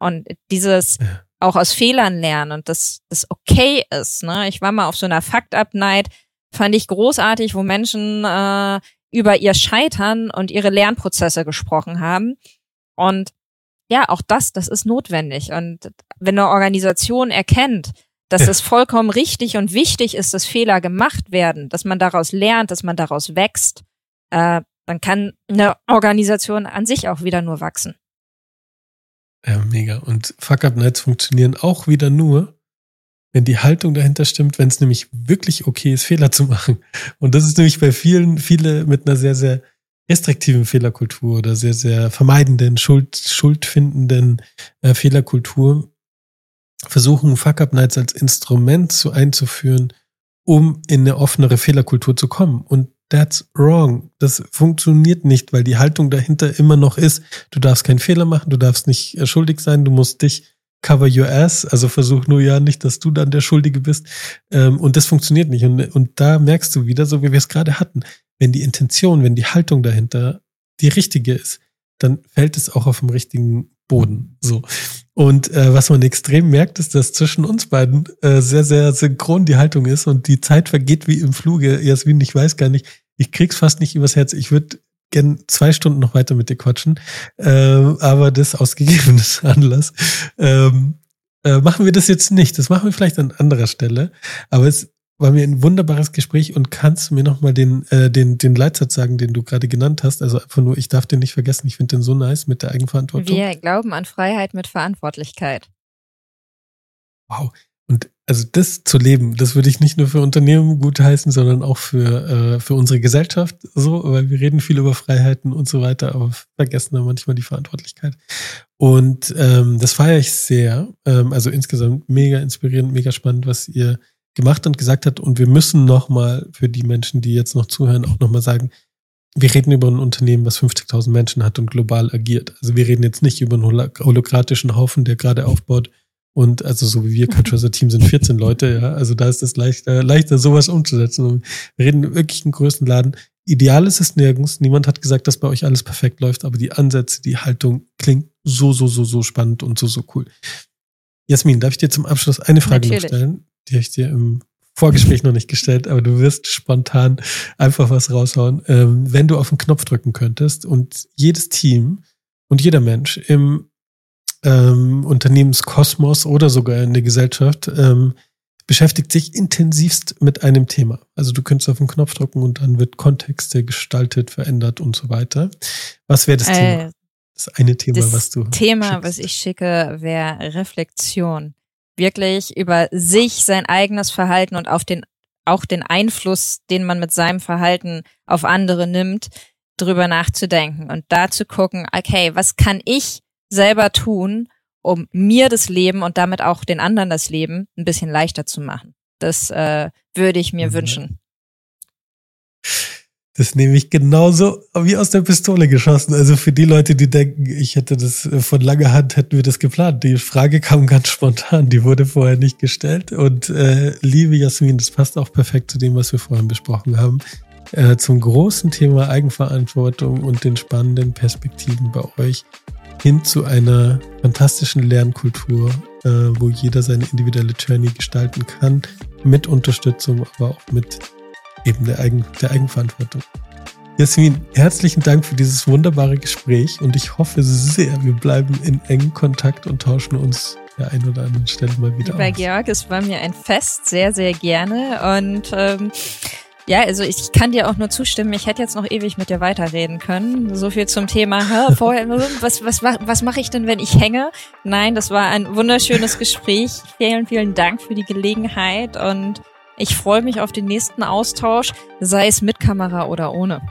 [0.04, 0.97] Und dieses
[1.39, 4.24] auch aus Fehlern lernen und das, das okay ist.
[4.24, 4.47] Ne?
[4.47, 6.08] Ich war mal auf so einer Fakt-Up-Night,
[6.54, 8.80] fand ich großartig, wo Menschen äh,
[9.12, 12.36] über ihr Scheitern und ihre Lernprozesse gesprochen haben.
[12.95, 13.32] Und
[13.89, 15.51] ja, auch das, das ist notwendig.
[15.51, 17.91] Und wenn eine Organisation erkennt,
[18.30, 22.72] dass es vollkommen richtig und wichtig ist, dass Fehler gemacht werden, dass man daraus lernt,
[22.72, 23.84] dass man daraus wächst,
[24.32, 27.95] äh, dann kann eine Organisation an sich auch wieder nur wachsen.
[29.46, 29.98] Ja, mega.
[29.98, 32.58] Und Fuck-Up-Nights funktionieren auch wieder nur,
[33.34, 36.78] wenn die Haltung dahinter stimmt, wenn es nämlich wirklich okay ist, Fehler zu machen.
[37.20, 39.62] Und das ist nämlich bei vielen, viele mit einer sehr, sehr
[40.10, 44.41] restriktiven Fehlerkultur oder sehr, sehr vermeidenden, Schuld, schuldfindenden
[44.82, 45.91] äh, Fehlerkultur
[46.86, 49.94] versuchen, Fuck-Up-Nights als Instrument zu einzuführen,
[50.46, 52.62] um in eine offenere Fehlerkultur zu kommen.
[52.62, 54.12] Und that's wrong.
[54.20, 58.49] Das funktioniert nicht, weil die Haltung dahinter immer noch ist, du darfst keinen Fehler machen,
[58.49, 62.41] du darfst nicht äh, schuldig sein, du musst dich cover your ass, also versuch nur
[62.41, 64.06] ja nicht, dass du dann der Schuldige bist.
[64.51, 65.64] Ähm, und das funktioniert nicht.
[65.64, 68.01] Und, und da merkst du wieder, so wie wir es gerade hatten,
[68.39, 70.41] wenn die Intention, wenn die Haltung dahinter
[70.82, 71.60] die richtige ist,
[71.99, 74.38] dann fällt es auch auf dem richtigen Boden.
[74.41, 74.62] So.
[75.16, 79.45] Und äh, was man extrem merkt, ist, dass zwischen uns beiden äh, sehr, sehr synchron
[79.45, 81.82] die Haltung ist und die Zeit vergeht wie im Fluge.
[81.82, 82.88] Jasmin, ich weiß gar nicht,
[83.18, 84.34] ich krieg's fast nicht übers Herz.
[84.34, 84.80] Ich würde
[85.11, 86.99] gern zwei Stunden noch weiter mit dir quatschen,
[87.38, 89.93] ähm, aber das aus gegebenes Anlass.
[90.39, 90.95] Ähm,
[91.43, 92.57] äh, machen wir das jetzt nicht.
[92.57, 94.11] Das machen wir vielleicht an anderer Stelle.
[94.49, 94.93] Aber es
[95.24, 98.94] war mir ein wunderbares Gespräch und kannst du mir nochmal den, äh, den, den Leitsatz
[98.94, 100.22] sagen, den du gerade genannt hast?
[100.22, 102.72] Also einfach nur, ich darf den nicht vergessen, ich finde den so nice mit der
[102.72, 103.36] Eigenverantwortung.
[103.36, 105.70] Wir glauben an Freiheit mit Verantwortlichkeit.
[107.30, 107.54] Wow.
[107.88, 111.64] Und also das zu leben, das würde ich nicht nur für Unternehmen gut heißen, sondern
[111.64, 115.82] auch für, äh, für unsere Gesellschaft so, weil wir reden viel über Freiheiten und so
[115.82, 118.18] weiter, aber vergessen dann manchmal die Verantwortlichkeit.
[118.78, 120.90] Und ähm, das feiere ich sehr.
[121.06, 124.00] Ähm, also insgesamt mega inspirierend, mega spannend, was ihr
[124.36, 125.20] gemacht und gesagt habt.
[125.20, 128.72] Und wir müssen nochmal für die Menschen, die jetzt noch zuhören, auch nochmal sagen,
[129.36, 132.56] wir reden über ein Unternehmen, was 50.000 Menschen hat und global agiert.
[132.62, 135.90] Also wir reden jetzt nicht über einen holokratischen Haufen, der gerade aufbaut,
[136.34, 138.94] und also so wie wir Culture Team sind 14 Leute, ja.
[138.94, 141.44] Also da ist es leichter, leichter sowas umzusetzen.
[141.78, 143.16] Wir reden wirklich einen größten Laden.
[143.46, 144.60] Ideal ist es nirgends.
[144.60, 148.30] Niemand hat gesagt, dass bei euch alles perfekt läuft, aber die Ansätze, die Haltung klingt
[148.44, 150.26] so, so, so, so spannend und so, so cool.
[151.30, 153.04] Jasmin, darf ich dir zum Abschluss eine Frage Natürlich.
[153.04, 153.46] noch stellen?
[153.68, 154.41] Die habe ich dir im
[154.76, 157.22] Vorgespräch noch nicht gestellt, aber du wirst spontan
[157.57, 158.64] einfach was raushauen.
[158.68, 162.03] Ähm, wenn du auf den Knopf drücken könntest und jedes Team
[162.47, 163.70] und jeder Mensch im
[164.43, 168.14] ähm, Unternehmenskosmos oder sogar in der Gesellschaft ähm,
[168.66, 170.99] beschäftigt sich intensivst mit einem Thema.
[171.16, 175.09] Also du könntest auf den Knopf drücken und dann wird Kontexte gestaltet, verändert und so
[175.09, 175.51] weiter.
[176.07, 176.91] Was wäre das äh, Thema?
[177.36, 178.43] Das eine Thema, das was du.
[178.45, 179.03] Thema, schickst.
[179.03, 181.55] was ich schicke, wäre Reflexion.
[181.96, 185.06] Wirklich über sich, sein eigenes Verhalten und auf den,
[185.46, 189.28] auch den Einfluss, den man mit seinem Verhalten auf andere nimmt,
[189.78, 194.48] drüber nachzudenken und da zu gucken, okay, was kann ich selber tun,
[194.82, 198.62] um mir das Leben und damit auch den anderen das Leben ein bisschen leichter zu
[198.62, 198.96] machen.
[199.20, 200.74] Das äh, würde ich mir mhm.
[200.74, 201.20] wünschen.
[203.36, 206.14] Das nehme ich genauso wie aus der Pistole geschossen.
[206.14, 209.44] Also für die Leute, die denken, ich hätte das äh, von langer Hand, hätten wir
[209.44, 210.04] das geplant.
[210.04, 213.12] Die Frage kam ganz spontan, die wurde vorher nicht gestellt.
[213.12, 217.20] Und äh, liebe Jasmin, das passt auch perfekt zu dem, was wir vorhin besprochen haben.
[217.72, 222.46] Äh, zum großen Thema Eigenverantwortung und den spannenden Perspektiven bei euch
[223.02, 225.72] hin zu einer fantastischen Lernkultur,
[226.04, 226.10] äh,
[226.40, 228.84] wo jeder seine individuelle Journey gestalten kann,
[229.24, 231.00] mit Unterstützung, aber auch mit
[231.66, 233.22] eben der, Eigen, der Eigenverantwortung.
[233.97, 239.14] Jasmin, herzlichen Dank für dieses wunderbare Gespräch und ich hoffe sehr, wir bleiben in engem
[239.14, 242.36] Kontakt und tauschen uns der einen oder anderen Stelle mal wieder Lieber aus.
[242.36, 245.91] Georg, es war mir ein Fest, sehr, sehr gerne und ähm,
[246.66, 248.32] ja, also ich kann dir auch nur zustimmen.
[248.34, 250.55] Ich hätte jetzt noch ewig mit dir weiterreden können.
[250.55, 251.41] So viel zum Thema.
[251.41, 252.07] Hä, vorher,
[252.41, 254.32] was was was mache ich denn, wenn ich hänge?
[254.64, 256.72] Nein, das war ein wunderschönes Gespräch.
[256.97, 259.41] Vielen vielen Dank für die Gelegenheit und
[259.78, 263.62] ich freue mich auf den nächsten Austausch, sei es mit Kamera oder ohne.